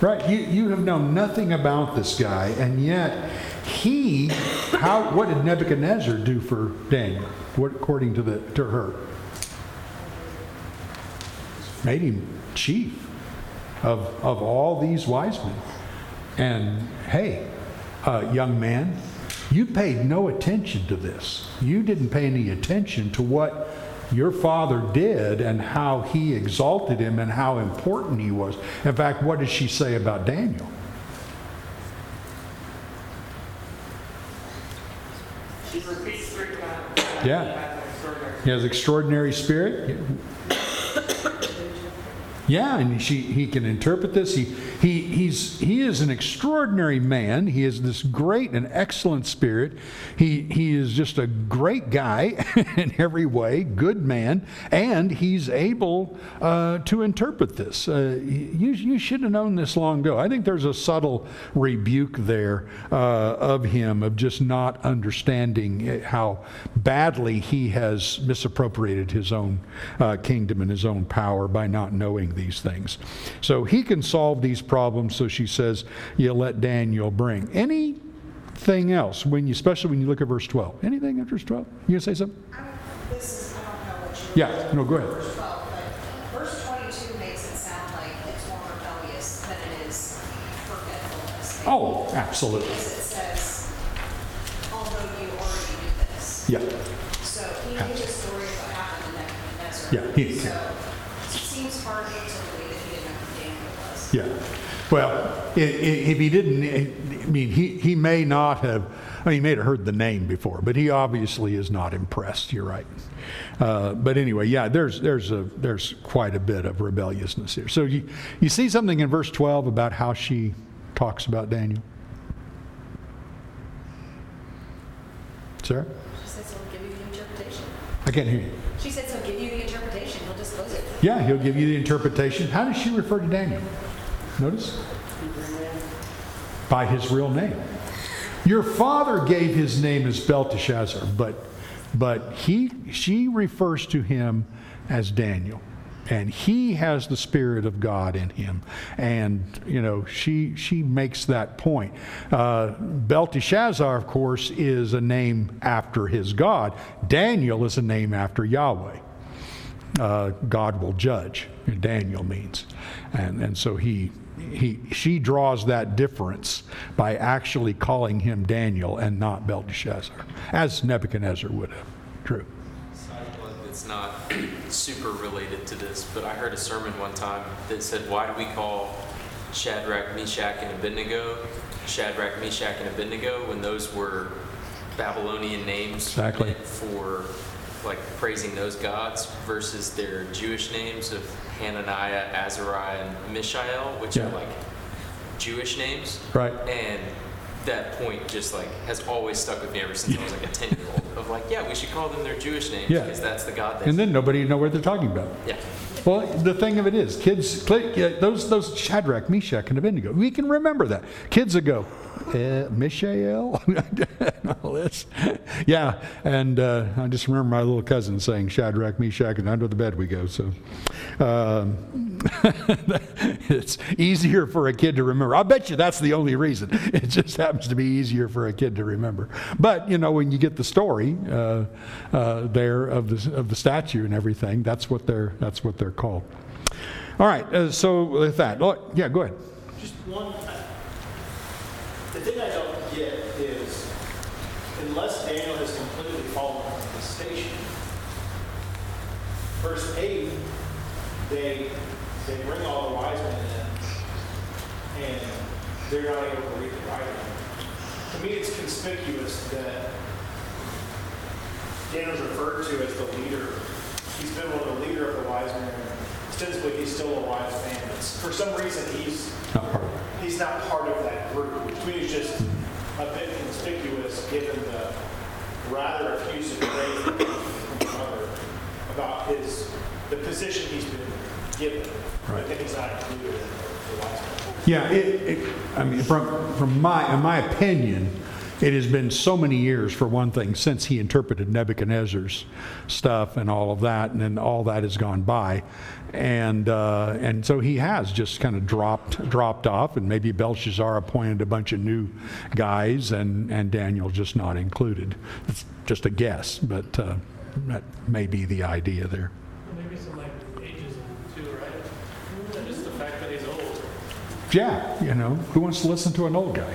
Right. 0.00 0.28
You, 0.30 0.38
you 0.38 0.68
have 0.70 0.80
known 0.84 1.12
nothing 1.14 1.52
about 1.52 1.96
this 1.96 2.18
guy, 2.18 2.48
and 2.58 2.80
yet 2.84 3.30
he, 3.64 4.28
how, 4.28 5.10
what 5.14 5.28
did 5.28 5.44
Nebuchadnezzar 5.44 6.18
do 6.18 6.40
for 6.40 6.72
Daniel, 6.88 7.24
what, 7.56 7.72
according 7.72 8.14
to, 8.14 8.22
the, 8.22 8.38
to 8.52 8.64
her? 8.64 8.94
Made 11.84 12.02
him 12.02 12.26
chief 12.54 13.08
of, 13.82 14.00
of 14.24 14.42
all 14.42 14.80
these 14.80 15.06
wise 15.06 15.38
men. 15.44 15.54
And 16.38 16.80
hey, 17.08 17.48
uh, 18.06 18.30
young 18.32 18.58
man, 18.60 18.96
you 19.50 19.66
paid 19.66 20.04
no 20.04 20.28
attention 20.28 20.86
to 20.86 20.96
this. 20.96 21.50
You 21.60 21.82
didn't 21.82 22.10
pay 22.10 22.26
any 22.26 22.50
attention 22.50 23.10
to 23.12 23.22
what 23.22 23.68
your 24.12 24.30
father 24.30 24.82
did 24.92 25.40
and 25.40 25.60
how 25.60 26.02
he 26.02 26.34
exalted 26.34 27.00
him 27.00 27.18
and 27.18 27.32
how 27.32 27.58
important 27.58 28.20
he 28.20 28.30
was. 28.30 28.56
In 28.84 28.94
fact, 28.94 29.22
what 29.22 29.40
does 29.40 29.50
she 29.50 29.66
say 29.66 29.96
about 29.96 30.24
Daniel? 30.24 30.66
She 35.72 35.80
repeats 35.80 36.28
three 36.32 36.56
times. 36.56 37.26
Yeah. 37.26 37.44
He 37.44 37.50
has 37.50 37.84
extraordinary 37.84 38.42
He 38.44 38.50
has 38.50 38.64
extraordinary 38.64 39.32
spirit. 39.32 39.98
Yeah, 42.48 42.78
and 42.78 43.00
she, 43.00 43.20
he 43.20 43.46
can 43.46 43.66
interpret 43.66 44.14
this. 44.14 44.34
He, 44.34 44.44
he, 44.80 45.02
he's, 45.02 45.60
he 45.60 45.82
is 45.82 46.00
an 46.00 46.08
extraordinary 46.08 46.98
man. 46.98 47.46
He 47.46 47.64
has 47.64 47.82
this 47.82 48.02
great 48.02 48.52
and 48.52 48.66
excellent 48.72 49.26
spirit. 49.26 49.74
He, 50.16 50.42
he 50.42 50.74
is 50.74 50.94
just 50.94 51.18
a 51.18 51.26
great 51.26 51.90
guy 51.90 52.42
in 52.76 52.94
every 52.98 53.26
way, 53.26 53.64
good 53.64 54.04
man, 54.04 54.46
and 54.70 55.10
he's 55.10 55.50
able 55.50 56.16
uh, 56.40 56.78
to 56.78 57.02
interpret 57.02 57.56
this. 57.56 57.86
Uh, 57.86 58.18
you, 58.22 58.70
you 58.72 58.98
should 58.98 59.20
have 59.20 59.30
known 59.30 59.54
this 59.54 59.76
long 59.76 60.00
ago. 60.00 60.18
I 60.18 60.28
think 60.28 60.46
there's 60.46 60.64
a 60.64 60.74
subtle 60.74 61.26
rebuke 61.54 62.16
there 62.16 62.66
uh, 62.90 62.94
of 62.94 63.64
him 63.64 64.02
of 64.02 64.16
just 64.16 64.40
not 64.40 64.82
understanding 64.86 66.00
how 66.00 66.44
badly 66.76 67.40
he 67.40 67.68
has 67.70 68.20
misappropriated 68.20 69.10
his 69.10 69.32
own 69.32 69.60
uh, 70.00 70.16
kingdom 70.16 70.62
and 70.62 70.70
his 70.70 70.86
own 70.86 71.04
power 71.04 71.46
by 71.46 71.66
not 71.66 71.92
knowing 71.92 72.37
these 72.38 72.60
things. 72.62 72.96
So 73.42 73.64
he 73.64 73.82
can 73.82 74.00
solve 74.00 74.40
these 74.40 74.62
problems. 74.62 75.14
So 75.16 75.28
she 75.28 75.46
says, 75.46 75.84
"You 76.16 76.32
let 76.32 76.60
Daniel 76.62 77.10
bring 77.10 77.50
anything 77.52 78.92
else 78.92 79.26
when 79.26 79.46
you, 79.46 79.52
especially 79.52 79.90
when 79.90 80.00
you 80.00 80.06
look 80.06 80.20
at 80.22 80.28
verse 80.28 80.46
12. 80.46 80.82
Anything 80.84 81.20
after 81.20 81.32
verse 81.32 81.44
12? 81.44 81.66
You 81.86 81.92
gonna 81.94 82.00
say 82.00 82.14
something? 82.14 82.42
I 82.52 82.56
don't- 82.56 82.68
This 83.10 83.24
is, 83.24 83.54
I 83.56 83.60
don't 83.60 84.00
know 84.00 84.06
what 84.06 84.16
you. 84.36 84.42
Yeah. 84.42 84.72
No, 84.72 84.84
go 84.84 84.96
ahead. 84.96 85.08
Verse 85.10 85.34
12, 85.34 85.62
verse 86.32 86.64
22 86.66 87.18
makes 87.18 87.44
it 87.52 87.56
sound 87.56 87.92
like 87.96 88.14
it's 88.32 88.48
more 88.48 88.60
rebellious 88.76 89.40
than 89.46 89.56
it 89.56 89.88
is 89.88 90.18
forgetfulness. 90.68 91.62
Oh, 91.66 92.08
absolutely. 92.14 92.68
Because 92.68 92.98
it 92.98 93.02
says, 93.02 93.72
although 94.72 95.08
you 95.20 95.28
already 95.36 95.74
knew 95.82 95.92
this. 96.14 96.46
Yeah. 96.48 96.60
So 97.22 97.42
he 97.66 97.74
knew 97.74 97.94
the 97.94 98.06
story 98.06 98.44
of 98.44 98.56
what 98.62 98.72
happened 98.72 99.16
to 99.16 99.20
Nebuchadnezzar. 99.20 99.94
Yeah, 99.94 100.12
he- 100.16 100.38
So 100.38 100.52
seems 101.58 101.84
hard 101.84 102.06
to 102.06 102.12
believe 102.12 102.70
that 102.70 102.78
he 102.84 102.90
didn't 102.90 103.04
know 103.04 103.18
who 103.18 103.40
Daniel 103.40 103.90
was. 103.90 104.14
Yeah. 104.14 104.28
Well, 104.90 105.52
i- 105.56 105.60
i- 105.60 105.62
if 105.62 106.18
he 106.18 106.30
didn't, 106.30 106.62
I 107.22 107.26
mean, 107.26 107.50
he, 107.50 107.76
he 107.78 107.94
may 107.94 108.24
not 108.24 108.60
have, 108.60 108.84
I 109.24 109.30
mean, 109.30 109.34
he 109.34 109.40
may 109.40 109.50
have 109.56 109.64
heard 109.64 109.84
the 109.84 109.92
name 109.92 110.26
before, 110.26 110.60
but 110.62 110.76
he 110.76 110.88
obviously 110.88 111.56
is 111.56 111.70
not 111.70 111.92
impressed. 111.92 112.52
You're 112.52 112.64
right. 112.64 112.86
Uh, 113.60 113.92
but 113.94 114.16
anyway, 114.16 114.46
yeah, 114.46 114.68
there's, 114.68 115.00
there's, 115.00 115.30
a, 115.30 115.42
there's 115.56 115.94
quite 116.04 116.34
a 116.34 116.40
bit 116.40 116.64
of 116.64 116.80
rebelliousness 116.80 117.54
here. 117.54 117.68
So 117.68 117.82
you, 117.82 118.08
you 118.40 118.48
see 118.48 118.68
something 118.70 119.00
in 119.00 119.08
verse 119.10 119.30
12 119.30 119.66
about 119.66 119.92
how 119.92 120.14
she 120.14 120.54
talks 120.94 121.26
about 121.26 121.50
Daniel? 121.50 121.82
Sarah? 125.64 125.84
She 126.22 126.28
said, 126.28 126.44
so 126.46 126.56
give 126.72 126.80
you 126.80 126.88
the 126.88 127.02
interpretation. 127.12 127.64
I 128.06 128.10
can't 128.10 128.28
hear 128.28 128.40
you. 128.40 128.52
She 128.78 128.90
said, 128.90 129.06
so 129.08 129.20
give 129.26 129.38
you 129.38 129.50
the 129.50 129.62
interpretation, 129.62 129.74
it. 129.76 129.77
Yeah, 131.00 131.22
he'll 131.22 131.38
give 131.38 131.56
you 131.56 131.66
the 131.66 131.76
interpretation. 131.76 132.48
How 132.48 132.64
does 132.64 132.76
she 132.76 132.90
refer 132.90 133.20
to 133.20 133.26
Daniel? 133.26 133.62
Notice? 134.38 134.80
by 136.68 136.86
his 136.86 137.10
real 137.10 137.30
name. 137.30 137.60
Your 138.44 138.62
father 138.62 139.24
gave 139.26 139.54
his 139.54 139.82
name 139.82 140.06
as 140.06 140.20
Belteshazzar, 140.20 141.06
but 141.16 141.44
but 141.94 142.32
he 142.34 142.70
she 142.90 143.28
refers 143.28 143.86
to 143.88 144.02
him 144.02 144.46
as 144.88 145.10
Daniel. 145.10 145.60
And 146.10 146.30
he 146.30 146.72
has 146.72 147.06
the 147.06 147.18
spirit 147.18 147.66
of 147.66 147.80
God 147.80 148.16
in 148.16 148.30
him, 148.30 148.62
and 148.96 149.44
you 149.66 149.82
know 149.82 150.06
she 150.06 150.56
she 150.56 150.82
makes 150.82 151.26
that 151.26 151.58
point. 151.58 151.92
Uh, 152.32 152.68
Belteshazzar, 152.78 153.94
of 153.94 154.06
course, 154.06 154.50
is 154.50 154.94
a 154.94 155.02
name 155.02 155.58
after 155.60 156.06
his 156.06 156.32
God. 156.32 156.72
Daniel 157.06 157.62
is 157.66 157.76
a 157.76 157.82
name 157.82 158.14
after 158.14 158.42
Yahweh 158.42 159.00
uh, 159.98 160.30
God 160.48 160.80
will 160.80 160.92
judge. 160.92 161.48
Daniel 161.80 162.24
means, 162.24 162.66
and 163.12 163.42
and 163.42 163.56
so 163.56 163.76
he 163.76 164.10
he 164.50 164.80
she 164.90 165.18
draws 165.18 165.66
that 165.66 165.96
difference 165.96 166.62
by 166.96 167.16
actually 167.16 167.74
calling 167.74 168.20
him 168.20 168.46
Daniel 168.46 168.96
and 168.98 169.18
not 169.18 169.46
Belteshazzar, 169.46 170.16
as 170.52 170.82
Nebuchadnezzar 170.82 171.50
would 171.50 171.70
have. 171.70 171.86
True. 172.24 172.46
It's 173.68 173.86
not 173.86 174.32
super 174.70 175.10
related 175.10 175.66
to 175.68 175.74
this, 175.76 176.10
but 176.14 176.24
I 176.24 176.34
heard 176.34 176.52
a 176.52 176.56
sermon 176.56 176.98
one 176.98 177.14
time 177.14 177.44
that 177.68 177.82
said, 177.82 178.08
Why 178.10 178.26
do 178.26 178.32
we 178.32 178.46
call 178.54 178.94
Shadrach, 179.52 180.16
Meshach, 180.16 180.56
and 180.60 180.74
Abednego 180.78 181.46
Shadrach, 181.88 182.40
Meshach, 182.40 182.76
and 182.80 182.88
Abednego 182.88 183.48
when 183.48 183.62
those 183.62 183.94
were 183.94 184.32
Babylonian 184.96 185.64
names 185.64 186.06
Exactly. 186.08 186.50
meant 186.50 186.64
for 186.64 187.24
like 187.84 187.98
praising 188.18 188.54
those 188.54 188.76
gods 188.76 189.26
versus 189.46 189.90
their 189.94 190.24
Jewish 190.32 190.72
names 190.72 191.12
of 191.12 191.22
Hananiah, 191.58 192.24
Azariah, 192.32 193.06
and 193.24 193.32
Mishael, 193.34 193.96
which 194.00 194.16
Yeah. 194.16 194.26
are 194.28 194.30
like 194.32 194.48
Jewish 195.38 195.78
names. 195.78 196.20
Right. 196.34 196.52
And 196.68 197.00
that 197.64 197.92
point 197.98 198.26
just 198.28 198.54
like 198.54 198.68
has 198.86 199.06
always 199.06 199.38
stuck 199.38 199.60
with 199.60 199.72
me 199.72 199.80
ever 199.80 199.94
since 199.94 200.16
I 200.18 200.22
was 200.22 200.32
like 200.32 200.44
a 200.44 200.48
10 200.48 200.70
year 200.78 200.88
old 200.92 201.02
of 201.16 201.28
like, 201.30 201.44
yeah, 201.50 201.66
we 201.68 201.74
should 201.74 201.90
call 201.90 202.08
them 202.08 202.22
their 202.24 202.38
Jewish 202.38 202.70
names 202.72 202.90
Yeah. 202.90 203.00
because 203.04 203.20
that's 203.20 203.44
the 203.44 203.52
God 203.52 203.82
And 203.86 203.98
then 203.98 204.10
nobody 204.12 204.44
know 204.44 204.56
what 204.56 204.72
they're 204.72 204.80
talking 204.80 205.10
about. 205.10 205.28
yeah. 205.46 205.56
Well, 206.04 206.26
the 206.26 206.54
thing 206.54 206.78
of 206.78 206.86
it 206.86 206.94
is, 206.94 207.16
kids, 207.16 207.64
those 207.64 208.48
those 208.48 208.78
Shadrach, 208.78 209.28
Meshach, 209.28 209.68
and 209.68 209.78
Abednego, 209.78 210.12
we 210.12 210.30
can 210.30 210.48
remember 210.48 210.86
that. 210.86 211.04
Kids 211.30 211.54
that 211.54 211.62
go, 211.62 211.86
uh, 212.28 212.68
Mishael, 212.70 213.62
and 213.66 214.56
all 214.62 214.72
this. 214.72 215.06
Yeah, 215.66 216.02
and 216.24 216.60
uh, 216.60 216.86
I 216.96 217.06
just 217.08 217.28
remember 217.28 217.48
my 217.48 217.62
little 217.62 217.82
cousin 217.82 218.20
saying 218.20 218.48
Shadrach, 218.48 218.98
Meshach, 218.98 219.38
and 219.38 219.48
under 219.48 219.68
the 219.68 219.76
bed 219.76 219.96
we 219.96 220.06
go. 220.06 220.26
So 220.26 220.50
um, 221.20 222.18
it's 223.48 223.78
easier 223.96 224.46
for 224.46 224.68
a 224.68 224.72
kid 224.72 224.96
to 224.96 225.04
remember. 225.04 225.34
I 225.34 225.42
bet 225.42 225.70
you 225.70 225.76
that's 225.76 225.98
the 226.00 226.14
only 226.14 226.36
reason. 226.36 226.70
It 226.72 227.08
just 227.08 227.36
happens 227.36 227.68
to 227.68 227.74
be 227.74 227.84
easier 227.84 228.28
for 228.28 228.46
a 228.48 228.52
kid 228.52 228.76
to 228.76 228.84
remember. 228.84 229.28
But 229.58 229.90
you 229.90 229.98
know, 229.98 230.12
when 230.12 230.32
you 230.32 230.38
get 230.38 230.56
the 230.56 230.64
story 230.64 231.16
uh, 231.30 231.64
uh, 232.12 232.46
there 232.48 232.86
of 232.86 233.08
the 233.08 233.36
of 233.36 233.48
the 233.48 233.56
statue 233.56 234.04
and 234.04 234.14
everything, 234.14 234.62
that's 234.62 234.90
what 234.90 235.06
they're 235.06 235.34
that's 235.38 235.64
what 235.64 235.78
they're 235.78 235.87
called. 235.90 236.22
All 237.18 237.26
right. 237.26 237.44
Uh, 237.52 237.70
so 237.72 238.04
with 238.04 238.36
that, 238.36 238.62
oh, 238.62 238.90
yeah, 238.94 239.08
go 239.08 239.22
ahead. 239.22 239.36
Just 239.80 239.94
one, 240.06 240.32
the 242.12 242.20
thing 242.20 242.40
I 242.40 242.48
don't 242.48 242.94
get 242.94 243.14
is, 243.40 243.90
unless 244.86 245.26
Daniel 245.26 245.56
has 245.56 245.76
completely 245.76 246.22
fallen 246.32 246.62
from 246.70 246.92
the 246.94 247.02
station, 247.02 247.56
verse 249.62 249.96
8, 249.96 250.28
they, 251.30 251.70
they 252.26 252.36
bring 252.44 252.62
all 252.66 252.90
the 252.90 252.94
wise 252.94 253.18
men 253.18 253.46
in, 254.96 255.04
and 255.04 255.20
they're 255.90 256.14
not 256.14 256.24
able 256.24 256.42
to 256.42 256.60
read 256.60 256.70
the 256.70 256.86
writing. 256.88 257.14
To 258.12 258.22
me, 258.22 258.30
it's 258.30 258.56
conspicuous 258.58 259.48
that 259.50 259.90
Daniel's 261.92 262.20
referred 262.20 262.66
to 262.66 262.86
as 262.86 262.94
the 262.94 263.04
leader. 263.18 263.48
He's 264.20 264.30
been 264.36 264.50
one 264.50 264.60
of 264.68 264.80
the 264.80 264.86
leader 264.86 265.10
of 265.10 265.22
the 265.22 265.28
wise 265.28 265.52
men. 265.52 265.62
And 265.72 265.98
ostensibly, 266.28 266.72
he's 266.78 266.94
still 266.94 267.14
a 267.16 267.20
wise 267.20 267.52
man. 267.64 267.80
but 267.88 268.02
For 268.04 268.32
some 268.32 268.54
reason, 268.56 268.84
he's 268.98 269.32
Not 269.54 269.70
part 269.70 269.84
of 269.84 269.94
it. 269.94 270.00
he's 270.24 270.38
not 270.38 270.60
part 270.68 270.88
of 270.88 271.02
that 271.04 271.32
group, 271.34 271.64
which 271.66 271.78
to 271.80 271.86
me 271.86 272.00
is 272.00 272.12
just 272.12 272.40
a 272.98 273.04
bit 273.14 273.30
conspicuous 273.44 274.28
given 274.30 274.60
the 274.72 274.92
rather 275.70 276.14
effusive 276.14 276.58
praise 276.60 277.04
that 277.04 277.14
from 277.26 277.78
his 277.86 277.92
mother 277.98 278.28
about 278.94 279.26
his, 279.28 279.70
the 280.10 280.16
position 280.16 280.68
he's 280.70 280.84
been 280.86 281.00
given. 281.58 281.88
I 282.28 282.32
Right. 282.32 282.44
think 282.46 282.60
he's 282.60 282.76
not 282.76 282.90
included 282.92 283.34
in 283.34 283.40
the 283.96 284.02
last 284.04 284.22
one. 284.22 284.54
Yeah, 284.66 284.90
it, 284.90 285.06
it, 285.38 285.54
I 285.76 285.84
mean, 285.84 286.02
from, 286.02 286.54
from 286.54 286.80
my, 286.80 287.14
in 287.14 287.20
my 287.22 287.38
opinion, 287.38 288.10
it 288.60 288.72
has 288.72 288.86
been 288.86 289.10
so 289.10 289.36
many 289.36 289.56
years, 289.56 289.92
for 289.92 290.08
one 290.08 290.32
thing, 290.32 290.54
since 290.54 290.86
he 290.86 290.98
interpreted 290.98 291.48
Nebuchadnezzar's 291.48 292.44
stuff 292.88 293.36
and 293.36 293.48
all 293.48 293.70
of 293.70 293.80
that, 293.82 294.10
and 294.10 294.20
then 294.20 294.36
all 294.36 294.64
that 294.64 294.82
has 294.82 294.96
gone 294.96 295.22
by. 295.22 295.62
And, 296.12 296.68
uh, 296.68 297.16
and 297.20 297.46
so 297.46 297.60
he 297.60 297.76
has 297.76 298.10
just 298.10 298.40
kind 298.40 298.56
of 298.56 298.66
dropped, 298.66 299.28
dropped 299.28 299.66
off, 299.66 299.96
and 299.96 300.08
maybe 300.08 300.32
Belshazzar 300.32 300.96
appointed 300.96 301.40
a 301.40 301.46
bunch 301.46 301.72
of 301.72 301.80
new 301.80 302.08
guys, 302.54 303.12
and, 303.12 303.50
and 303.52 303.70
Daniel 303.70 304.10
just 304.10 304.34
not 304.34 304.56
included. 304.56 305.14
It's 305.46 305.64
just 305.86 306.04
a 306.04 306.10
guess, 306.10 306.58
but 306.58 306.98
uh, 306.98 307.14
that 307.66 307.84
may 308.08 308.26
be 308.26 308.44
the 308.44 308.64
idea 308.64 309.06
there. 309.06 309.30
Maybe 309.76 309.96
some 309.96 310.16
like 310.16 310.32
ages 310.60 310.96
too, 311.36 311.42
right? 311.62 312.66
Just 312.66 312.84
the 312.84 312.90
fact 312.92 313.20
that 313.20 313.30
he's 313.30 313.46
old. 313.46 313.82
Yeah, 314.50 315.04
you 315.04 315.14
know, 315.14 315.34
who 315.52 315.60
wants 315.60 315.82
to 315.82 315.88
listen 315.88 316.12
to 316.14 316.26
an 316.26 316.34
old 316.34 316.56
guy? 316.56 316.74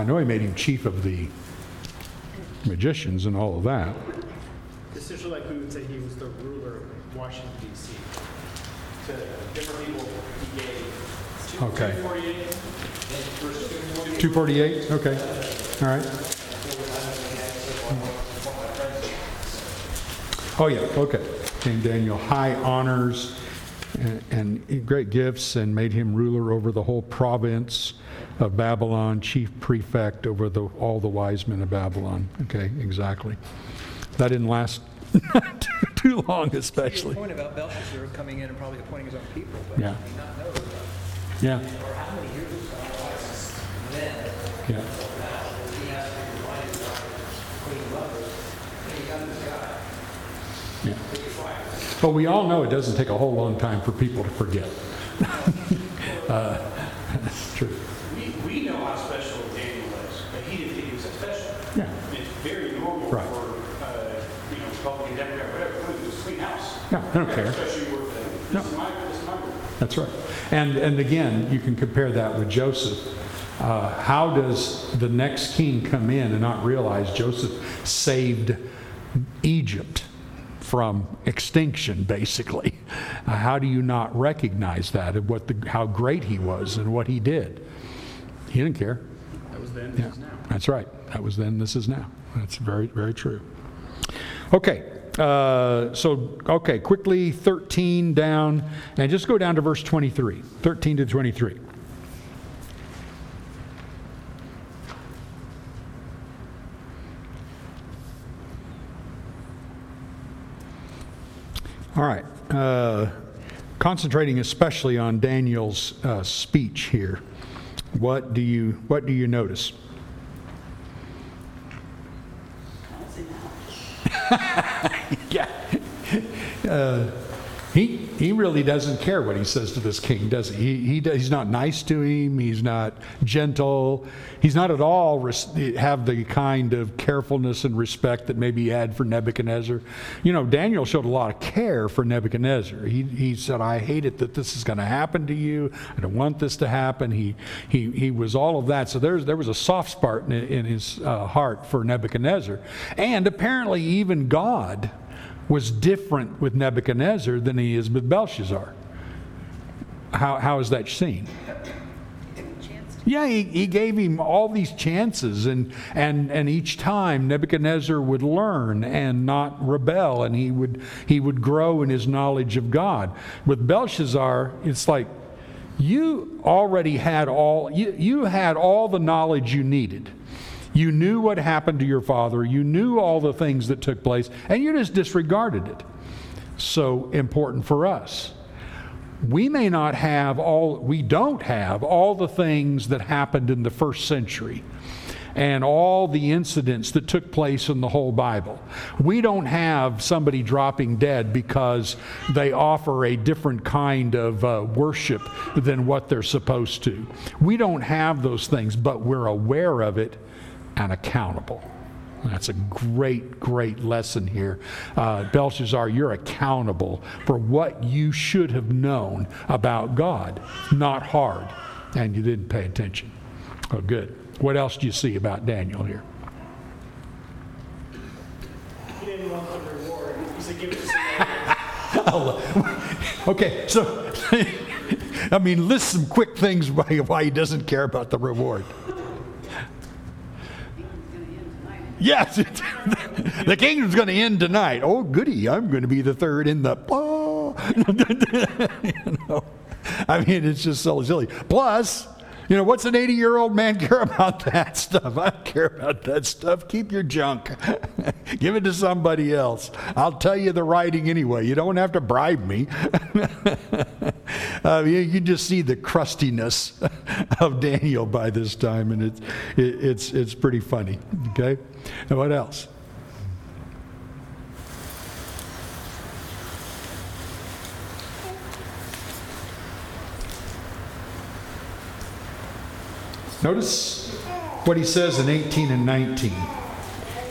I 0.00 0.04
know 0.04 0.16
he 0.16 0.24
made 0.24 0.40
him 0.40 0.54
chief 0.54 0.86
of 0.86 1.02
the 1.02 1.28
magicians 2.64 3.26
and 3.26 3.36
all 3.36 3.58
of 3.58 3.64
that. 3.64 3.94
Essentially, 4.96 5.30
like 5.30 5.46
we 5.50 5.58
would 5.58 5.70
say 5.70 5.84
he 5.84 5.98
was 5.98 6.16
the 6.16 6.24
ruler 6.42 6.76
of 6.76 7.14
Washington 7.14 7.50
DC. 7.62 7.90
To 9.08 9.12
different 9.52 9.84
people 9.86 10.08
he 10.40 10.58
gave. 10.58 10.86
two- 11.50 11.64
Okay. 11.66 11.92
248, 14.18 14.20
248? 14.20 14.90
Okay. 14.90 15.16
All 15.82 15.88
right. 15.88 16.06
Oh, 20.58 20.68
yeah, 20.68 20.80
okay. 20.98 21.22
Gave 21.60 21.82
Daniel 21.82 22.16
high 22.16 22.54
honors 22.54 23.38
and, 23.98 24.24
and 24.30 24.86
great 24.86 25.10
gifts 25.10 25.56
and 25.56 25.74
made 25.74 25.92
him 25.92 26.14
ruler 26.14 26.52
over 26.52 26.72
the 26.72 26.84
whole 26.84 27.02
province 27.02 27.92
of 28.40 28.56
Babylon, 28.56 29.20
chief 29.20 29.50
prefect 29.60 30.26
over 30.26 30.48
the, 30.48 30.64
all 30.78 30.98
the 31.00 31.08
wise 31.08 31.46
men 31.46 31.60
of 31.62 31.70
Babylon. 31.70 32.28
Okay, 32.42 32.70
exactly. 32.80 33.36
That 34.16 34.28
didn't 34.28 34.48
last 34.48 34.80
too, 35.96 36.22
long, 36.28 36.54
especially. 36.56 37.14
point 37.14 37.32
about 37.32 37.54
Belshazzar 37.54 38.06
coming 38.14 38.40
in 38.40 38.48
and 38.48 38.56
probably 38.58 38.78
appointing 38.80 39.06
his 39.06 39.14
own 39.14 39.20
people, 39.34 39.60
but 39.68 39.78
Yeah. 39.78 39.94
he 39.94 40.08
did 40.08 40.16
not 40.16 40.38
know 40.38 40.52
Yeah, 41.42 41.56
or 41.58 41.94
how 41.94 42.14
many 42.16 42.28
years 42.34 42.50
ago 42.50 42.76
then 43.92 44.14
yeah. 44.68 44.76
he 44.76 45.88
has 45.88 46.10
to 46.10 46.16
be 46.16 46.22
reminded 46.40 46.76
Queen 47.64 47.84
Mother, 47.92 48.24
he 48.94 49.08
got 49.08 49.20
this 49.26 49.40
guy, 49.44 50.90
Yeah. 50.90 52.00
But 52.00 52.10
we 52.10 52.26
all 52.26 52.46
know 52.48 52.62
it 52.62 52.70
doesn't 52.70 52.96
take 52.96 53.08
a 53.10 53.18
whole 53.18 53.34
long 53.34 53.58
time 53.58 53.80
for 53.82 53.92
people 53.92 54.22
to 54.24 54.30
forget. 54.30 54.68
uh, 56.30 56.58
true. 57.56 57.68
We, 58.16 58.30
we 58.46 58.62
know 58.64 58.76
how 58.76 58.96
special 58.96 59.38
Daniel 59.54 59.86
was, 59.88 60.22
but 60.32 60.42
he 60.44 60.56
didn't 60.58 60.74
think 60.76 60.86
he 60.88 60.94
was 60.94 61.02
that 61.04 61.12
special. 61.14 61.54
Yeah. 61.76 61.90
It's 62.12 62.28
very 62.42 62.72
normal 62.78 63.10
Right. 63.10 63.26
for, 63.26 63.84
uh, 63.84 64.22
you 64.52 64.58
know, 64.62 64.68
Republican, 64.70 65.16
Democrat, 65.16 65.52
whatever, 65.52 65.92
it 65.92 66.06
was 66.06 66.14
a 66.14 66.30
Yeah, 66.90 67.08
I 67.10 67.14
don't 67.14 67.30
care. 67.30 67.44
No. 67.44 67.52
this 67.52 67.76
is 67.76 68.76
my, 68.76 68.90
this 69.06 69.20
is 69.20 69.26
my 69.26 69.36
group. 69.36 69.54
That's 69.78 69.96
right. 69.96 70.08
And, 70.50 70.76
and 70.76 70.98
again, 70.98 71.52
you 71.52 71.60
can 71.60 71.76
compare 71.76 72.10
that 72.12 72.36
with 72.36 72.50
Joseph. 72.50 73.16
Uh, 73.60 73.90
how 74.00 74.34
does 74.34 74.90
the 74.98 75.08
next 75.08 75.54
king 75.54 75.84
come 75.84 76.10
in 76.10 76.32
and 76.32 76.40
not 76.40 76.64
realize 76.64 77.12
Joseph 77.12 77.86
saved 77.86 78.56
Egypt 79.42 80.04
from 80.60 81.16
extinction, 81.26 82.04
basically? 82.04 82.74
Uh, 83.26 83.36
how 83.36 83.58
do 83.58 83.66
you 83.66 83.82
not 83.82 84.18
recognize 84.18 84.90
that 84.92 85.14
and 85.14 85.28
what 85.28 85.46
the, 85.46 85.68
how 85.68 85.86
great 85.86 86.24
he 86.24 86.38
was 86.38 86.76
and 86.76 86.92
what 86.92 87.06
he 87.06 87.20
did? 87.20 87.64
He 88.48 88.60
didn't 88.60 88.78
care. 88.78 89.00
That 89.52 89.60
was 89.60 89.72
then, 89.72 89.94
Yeah, 89.96 90.06
this 90.06 90.14
is 90.14 90.18
now. 90.18 90.38
That's 90.48 90.68
right. 90.68 91.06
That 91.08 91.22
was 91.22 91.36
then, 91.36 91.58
this 91.58 91.76
is 91.76 91.88
now. 91.88 92.10
That's 92.34 92.56
very, 92.56 92.86
very 92.88 93.14
true. 93.14 93.40
Okay, 94.52 94.82
uh, 95.20 95.94
so, 95.94 96.38
okay, 96.48 96.78
quickly 96.78 97.30
13 97.30 98.14
down, 98.14 98.62
and 98.96 99.10
just 99.10 99.28
go 99.28 99.38
down 99.38 99.54
to 99.54 99.60
verse 99.60 99.82
23. 99.82 100.40
13 100.40 100.96
to 100.96 101.06
23. 101.06 101.58
All 111.96 112.04
right. 112.04 112.24
Uh, 112.48 113.10
concentrating 113.78 114.38
especially 114.38 114.96
on 114.96 115.20
Daniel's 115.20 116.02
uh, 116.04 116.22
speech 116.22 116.82
here. 116.84 117.20
What 117.98 118.32
do 118.32 118.40
you 118.40 118.72
what 118.86 119.04
do 119.04 119.12
you 119.12 119.26
notice? 119.26 119.72
I 122.90 122.98
don't 122.98 123.10
see 123.12 123.26
now. 124.30 124.90
Yeah. 125.30 125.48
Uh, 126.68 127.10
he, 127.72 127.98
he 128.18 128.32
really 128.32 128.64
doesn't 128.64 129.00
care 129.00 129.22
what 129.22 129.36
he 129.36 129.44
says 129.44 129.72
to 129.72 129.80
this 129.80 130.00
king, 130.00 130.28
does 130.28 130.48
he? 130.48 130.76
He, 130.76 131.00
he? 131.00 131.10
He's 131.10 131.30
not 131.30 131.46
nice 131.46 131.84
to 131.84 132.00
him. 132.02 132.40
He's 132.40 132.64
not 132.64 132.94
gentle. 133.22 134.06
He's 134.42 134.56
not 134.56 134.72
at 134.72 134.80
all 134.80 135.20
res- 135.20 135.44
have 135.76 136.04
the 136.04 136.24
kind 136.24 136.72
of 136.72 136.96
carefulness 136.96 137.64
and 137.64 137.78
respect 137.78 138.26
that 138.26 138.36
maybe 138.36 138.64
he 138.64 138.68
had 138.70 138.96
for 138.96 139.04
Nebuchadnezzar. 139.04 139.82
You 140.24 140.32
know, 140.32 140.44
Daniel 140.44 140.84
showed 140.84 141.04
a 141.04 141.08
lot 141.08 141.32
of 141.32 141.40
care 141.40 141.88
for 141.88 142.04
Nebuchadnezzar. 142.04 142.86
He, 142.86 143.04
he 143.04 143.36
said, 143.36 143.60
I 143.60 143.78
hate 143.78 144.04
it 144.04 144.18
that 144.18 144.34
this 144.34 144.56
is 144.56 144.64
going 144.64 144.78
to 144.78 144.84
happen 144.84 145.28
to 145.28 145.34
you. 145.34 145.70
I 145.96 146.00
don't 146.00 146.16
want 146.16 146.40
this 146.40 146.56
to 146.56 146.68
happen. 146.68 147.12
He, 147.12 147.36
he, 147.68 147.92
he 147.92 148.10
was 148.10 148.34
all 148.34 148.58
of 148.58 148.66
that. 148.66 148.88
So 148.88 148.98
there's, 148.98 149.24
there 149.26 149.36
was 149.36 149.48
a 149.48 149.54
soft 149.54 149.92
spot 149.92 150.24
in, 150.24 150.32
in 150.32 150.64
his 150.64 150.98
uh, 150.98 151.24
heart 151.28 151.64
for 151.66 151.84
Nebuchadnezzar. 151.84 152.58
And 152.96 153.28
apparently, 153.28 153.80
even 153.80 154.26
God 154.26 154.90
was 155.50 155.72
different 155.72 156.40
with 156.40 156.54
Nebuchadnezzar 156.54 157.40
than 157.40 157.58
he 157.58 157.74
is 157.74 157.90
with 157.90 158.08
Belshazzar. 158.08 158.72
How, 160.12 160.36
how 160.36 160.60
is 160.60 160.70
that 160.70 160.88
seen? 160.88 161.26
Yeah, 163.04 163.26
he, 163.26 163.42
he 163.42 163.66
gave 163.66 163.96
him 163.96 164.20
all 164.20 164.48
these 164.48 164.70
chances, 164.72 165.46
and, 165.46 165.72
and, 165.94 166.30
and 166.30 166.48
each 166.48 166.78
time 166.78 167.26
Nebuchadnezzar 167.26 168.00
would 168.00 168.22
learn 168.22 168.84
and 168.84 169.26
not 169.26 169.56
rebel, 169.66 170.22
and 170.22 170.36
he 170.36 170.52
would, 170.52 170.80
he 171.06 171.18
would 171.18 171.40
grow 171.40 171.82
in 171.82 171.90
his 171.90 172.06
knowledge 172.06 172.56
of 172.56 172.70
God. 172.70 173.12
With 173.44 173.66
Belshazzar, 173.66 174.52
it's 174.64 174.86
like 174.86 175.08
you 175.78 176.40
already 176.44 176.98
had 176.98 177.26
all, 177.26 177.72
you, 177.72 177.92
you 177.98 178.26
had 178.26 178.56
all 178.56 178.86
the 178.86 179.00
knowledge 179.00 179.52
you 179.52 179.64
needed. 179.64 180.10
You 180.80 180.90
knew 180.90 181.20
what 181.20 181.36
happened 181.36 181.80
to 181.80 181.86
your 181.86 182.00
father, 182.00 182.42
you 182.42 182.64
knew 182.64 182.98
all 182.98 183.20
the 183.20 183.34
things 183.34 183.68
that 183.68 183.82
took 183.82 184.02
place, 184.02 184.30
and 184.48 184.62
you 184.62 184.72
just 184.72 184.94
disregarded 184.94 185.68
it. 185.68 185.82
So 186.56 187.10
important 187.10 187.66
for 187.66 187.86
us 187.86 188.32
we 189.28 189.48
may 189.48 189.68
not 189.68 189.94
have 189.94 190.38
all, 190.38 190.78
we 190.78 191.02
don't 191.02 191.42
have 191.42 191.82
all 191.82 192.14
the 192.14 192.28
things 192.28 192.88
that 192.88 193.02
happened 193.02 193.50
in 193.50 193.62
the 193.62 193.70
first 193.70 194.06
century 194.06 194.64
and 195.34 195.62
all 195.62 196.08
the 196.08 196.32
incidents 196.32 196.90
that 196.92 197.06
took 197.06 197.30
place 197.30 197.68
in 197.68 197.80
the 197.80 197.88
whole 197.88 198.10
Bible. 198.12 198.60
We 198.98 199.20
don't 199.20 199.46
have 199.46 200.02
somebody 200.02 200.42
dropping 200.42 200.96
dead 200.96 201.32
because 201.32 201.96
they 202.30 202.52
offer 202.52 203.04
a 203.04 203.16
different 203.16 203.64
kind 203.64 204.14
of 204.14 204.44
uh, 204.44 204.66
worship 204.74 205.22
than 205.54 205.86
what 205.86 206.08
they're 206.08 206.22
supposed 206.22 206.82
to. 206.84 207.06
We 207.40 207.56
don't 207.56 207.82
have 207.82 208.22
those 208.22 208.48
things, 208.48 208.74
but 208.74 209.02
we're 209.02 209.26
aware 209.26 209.82
of 209.82 209.98
it 209.98 210.16
and 210.76 210.92
accountable. 210.92 211.62
That's 212.24 212.48
a 212.48 212.52
great, 212.52 213.40
great 213.40 213.80
lesson 213.80 214.26
here. 214.26 214.60
Uh, 214.96 215.24
Belshazzar, 215.30 215.88
you're 215.88 216.12
accountable 216.12 217.02
for 217.24 217.38
what 217.38 217.82
you 217.82 218.12
should 218.12 218.50
have 218.50 218.72
known 218.72 219.26
about 219.48 219.94
God. 219.94 220.42
Not 220.72 221.02
hard. 221.02 221.48
And 221.96 222.14
you 222.14 222.22
didn't 222.22 222.48
pay 222.48 222.64
attention. 222.66 223.10
Oh, 223.72 223.80
good. 223.80 224.16
What 224.40 224.56
else 224.56 224.76
do 224.76 224.86
you 224.86 224.92
see 224.92 225.16
about 225.16 225.46
Daniel 225.46 225.82
here? 225.82 226.02
He 229.00 229.06
didn't 229.06 229.30
want 229.30 229.50
the 229.50 229.58
reward. 229.72 230.16
He 230.36 230.42
said, 230.42 230.60
give 230.60 230.72
it 230.72 230.78
okay, 233.28 233.64
so, 233.66 234.12
I 235.32 235.38
mean, 235.40 235.68
list 235.68 235.90
some 235.90 236.06
quick 236.06 236.36
things 236.36 236.70
why 236.70 237.24
he 237.24 237.30
doesn't 237.30 237.66
care 237.66 237.84
about 237.84 238.10
the 238.10 238.18
reward. 238.18 238.64
Yes, 242.00 242.36
the 243.46 243.56
kingdom's 243.58 243.94
going 243.94 244.08
to 244.08 244.14
end 244.14 244.40
tonight. 244.40 244.82
Oh, 244.82 245.02
goody, 245.02 245.48
I'm 245.48 245.70
going 245.70 245.82
to 245.82 245.88
be 245.88 246.00
the 246.00 246.14
third 246.14 246.48
in 246.48 246.62
the. 246.62 246.78
Oh. 246.90 247.54
you 248.82 249.18
know, 249.28 249.44
I 250.08 250.24
mean, 250.24 250.44
it's 250.44 250.62
just 250.62 250.82
so 250.82 251.02
silly. 251.02 251.26
Plus, 251.26 252.08
you 252.50 252.56
know, 252.56 252.64
what's 252.64 252.84
an 252.84 252.96
80 252.96 253.12
year 253.12 253.36
old 253.36 253.54
man 253.54 253.78
care 253.86 254.00
about 254.00 254.44
that 254.46 254.76
stuff? 254.76 255.16
I 255.16 255.30
don't 255.30 255.44
care 255.44 255.66
about 255.66 256.02
that 256.02 256.26
stuff. 256.26 256.66
Keep 256.66 256.90
your 256.90 257.04
junk, 257.04 257.48
give 258.40 258.56
it 258.56 258.64
to 258.64 258.74
somebody 258.74 259.32
else. 259.32 259.70
I'll 259.94 260.18
tell 260.18 260.36
you 260.36 260.50
the 260.50 260.64
writing 260.64 261.08
anyway. 261.08 261.46
You 261.46 261.54
don't 261.54 261.76
have 261.76 261.92
to 261.92 262.00
bribe 262.00 262.44
me. 262.44 262.66
uh, 264.64 264.82
you, 264.84 264.98
you 264.98 265.20
just 265.20 265.46
see 265.46 265.62
the 265.62 265.76
crustiness 265.76 266.72
of 267.38 267.60
Daniel 267.60 268.04
by 268.04 268.30
this 268.30 268.56
time, 268.56 268.90
and 268.90 269.04
it's, 269.04 269.20
it, 269.56 269.84
it's, 269.84 270.12
it's 270.12 270.34
pretty 270.34 270.60
funny. 270.60 270.98
Okay? 271.30 271.56
And 272.08 272.18
what 272.18 272.32
else? 272.32 272.66
Notice 283.42 284.10
what 284.64 284.76
he 284.76 284.84
says 284.84 285.18
in 285.18 285.30
18 285.30 285.70
and 285.70 285.86
19. 285.86 286.32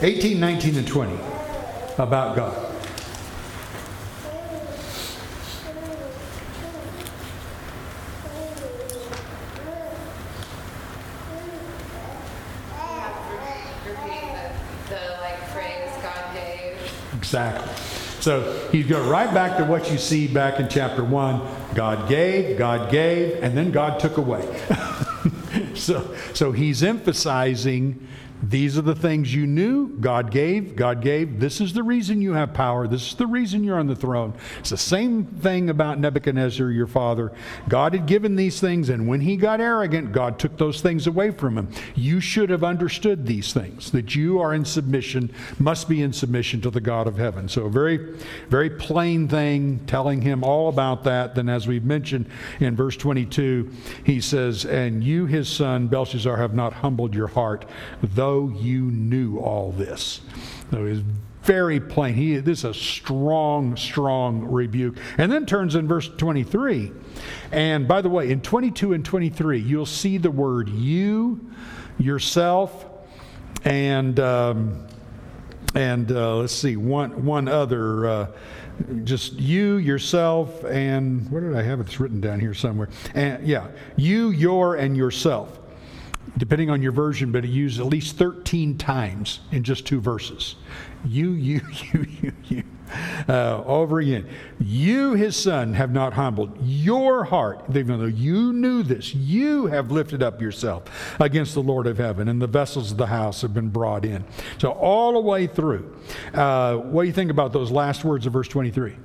18, 0.02 0.40
19, 0.40 0.78
and 0.78 0.88
20 0.88 1.14
about 2.00 2.36
God. 2.36 2.66
Exactly. 17.14 17.72
So 18.22 18.68
he's 18.72 18.88
going 18.88 19.08
right 19.08 19.32
back 19.32 19.58
to 19.58 19.64
what 19.64 19.92
you 19.92 20.00
see 20.00 20.28
back 20.28 20.60
in 20.60 20.68
chapter 20.68 21.04
1. 21.04 21.42
God 21.76 22.10
gave, 22.10 22.58
God 22.58 22.90
gave, 22.90 23.44
and 23.44 23.56
then 23.56 23.70
God 23.70 24.00
took 24.00 24.18
away. 24.18 24.44
so, 25.90 26.16
so 26.36 26.52
he's 26.52 26.84
emphasizing 26.84 28.08
these 28.42 28.78
are 28.78 28.82
the 28.82 28.96
things 28.96 29.34
you 29.34 29.46
knew. 29.46 29.90
God 30.00 30.32
gave, 30.32 30.76
God 30.76 31.02
gave. 31.02 31.40
This 31.40 31.60
is 31.60 31.74
the 31.74 31.84
reason 31.84 32.22
you 32.22 32.34
have 32.34 32.54
power. 32.54 32.88
This 32.88 33.10
is 33.10 33.16
the 33.16 33.28
reason 33.28 33.64
you're 33.64 33.80
on 33.80 33.88
the 33.88 33.96
throne. 33.96 34.34
It's 34.60 34.70
the 34.70 34.78
same 34.78 35.26
thing 35.26 35.70
about 35.70 36.00
Nebuchadnezzar, 36.00 36.72
your 36.72 36.88
father. 36.88 37.34
God 37.68 37.94
had 37.94 38.06
given 38.06 38.38
these 38.38 38.62
things, 38.62 38.90
and 38.90 39.08
when 39.08 39.22
he 39.22 39.36
got 39.36 39.60
arrogant, 39.60 40.14
God 40.14 40.40
took 40.40 40.58
those 40.58 40.80
things 40.80 41.06
away 41.06 41.32
from 41.32 41.58
him. 41.58 41.70
You 41.96 42.22
should 42.22 42.50
have 42.50 42.64
understood 42.64 43.26
these 43.26 43.52
things, 43.52 43.92
that 43.92 44.16
you 44.16 44.40
are 44.40 44.54
in 44.54 44.64
submission, 44.64 45.34
must 45.60 45.90
be 45.90 46.02
in 46.02 46.14
submission 46.14 46.62
to 46.62 46.70
the 46.70 46.82
God 46.82 47.08
of 47.08 47.18
heaven. 47.18 47.50
So, 47.50 47.66
a 47.66 47.70
very, 47.70 47.98
very 48.48 48.70
plain 48.70 49.28
thing, 49.28 49.80
telling 49.86 50.22
him 50.22 50.44
all 50.44 50.70
about 50.70 51.04
that. 51.04 51.36
Then, 51.36 51.50
as 51.50 51.68
we've 51.68 51.84
mentioned 51.84 52.30
in 52.62 52.76
verse 52.76 52.96
22, 52.96 53.70
he 54.06 54.22
says, 54.22 54.64
And 54.66 55.04
you, 55.04 55.26
his 55.26 55.50
son, 55.50 55.88
Belshazzar, 55.88 56.38
have 56.38 56.54
not 56.54 56.72
humbled 56.74 57.14
your 57.14 57.28
heart, 57.28 57.66
though 58.02 58.29
you 58.38 58.82
knew 58.82 59.38
all 59.40 59.72
this. 59.72 60.22
So 60.72 60.86
it's 60.86 61.02
very 61.44 61.80
plain. 61.80 62.14
He, 62.14 62.38
this 62.38 62.60
is 62.60 62.66
a 62.66 62.74
strong, 62.74 63.76
strong 63.76 64.44
rebuke. 64.44 64.98
And 65.18 65.32
then 65.32 65.46
turns 65.46 65.76
in 65.76 65.88
verse 65.88 66.08
23. 66.08 66.92
And 67.52 67.88
by 67.88 68.02
the 68.02 68.10
way, 68.10 68.30
in 68.30 68.42
22 68.42 68.94
and 68.94 69.04
23, 69.04 69.60
you'll 69.60 69.86
see 69.86 70.18
the 70.18 70.32
word 70.32 70.70
you, 70.70 71.52
yourself, 71.98 72.86
and. 73.64 74.20
Um, 74.20 74.86
and 75.76 76.12
uh, 76.12 76.38
let's 76.38 76.54
see 76.54 76.76
one 76.78 77.24
one 77.24 77.48
other 77.48 78.08
uh, 78.08 78.28
just 79.04 79.34
you 79.34 79.76
yourself 79.76 80.64
and 80.64 81.30
what 81.30 81.42
did 81.42 81.56
i 81.56 81.62
have 81.62 81.80
it's 81.80 82.00
written 82.00 82.20
down 82.20 82.40
here 82.40 82.54
somewhere 82.54 82.90
and 83.14 83.46
yeah 83.46 83.68
you 83.96 84.30
your 84.32 84.78
and 84.78 84.98
yourself 84.98 85.60
depending 86.40 86.70
on 86.70 86.82
your 86.82 86.92
version 86.92 87.32
but 87.32 87.46
it 87.46 87.50
used 87.50 87.80
at 87.80 87.86
least 87.86 88.18
13 88.18 88.78
times 88.78 89.40
in 89.52 89.64
just 89.64 89.86
two 89.86 90.02
verses 90.02 90.56
you 91.06 91.32
you 91.32 91.62
you 91.94 92.06
you 92.22 92.34
you 92.46 92.64
uh, 93.28 93.64
over 93.66 94.00
again. 94.00 94.28
You, 94.60 95.14
his 95.14 95.36
son, 95.36 95.74
have 95.74 95.92
not 95.92 96.14
humbled 96.14 96.58
your 96.62 97.24
heart, 97.26 97.64
even 97.70 98.00
though 98.00 98.06
you 98.06 98.54
knew 98.54 98.84
this. 98.84 99.14
You 99.14 99.68
have 99.68 99.92
lifted 99.92 100.24
up 100.24 100.42
yourself 100.42 100.84
against 101.20 101.54
the 101.54 101.62
Lord 101.62 101.88
of 101.88 101.98
heaven, 101.98 102.28
and 102.28 102.42
the 102.42 102.48
vessels 102.48 102.92
of 102.92 102.98
the 102.98 103.08
house 103.08 103.42
have 103.42 103.54
been 103.54 103.70
brought 103.70 104.06
in. 104.06 104.26
So, 104.58 104.72
all 104.72 105.14
the 105.14 105.20
way 105.20 105.48
through. 105.48 105.96
Uh, 106.34 106.78
what 106.78 107.04
do 107.04 107.08
you 107.08 107.14
think 107.14 107.32
about 107.32 107.54
those 107.54 107.72
last 107.72 108.04
words 108.04 108.26
of 108.26 108.34
verse 108.34 108.48
23? 108.48 108.96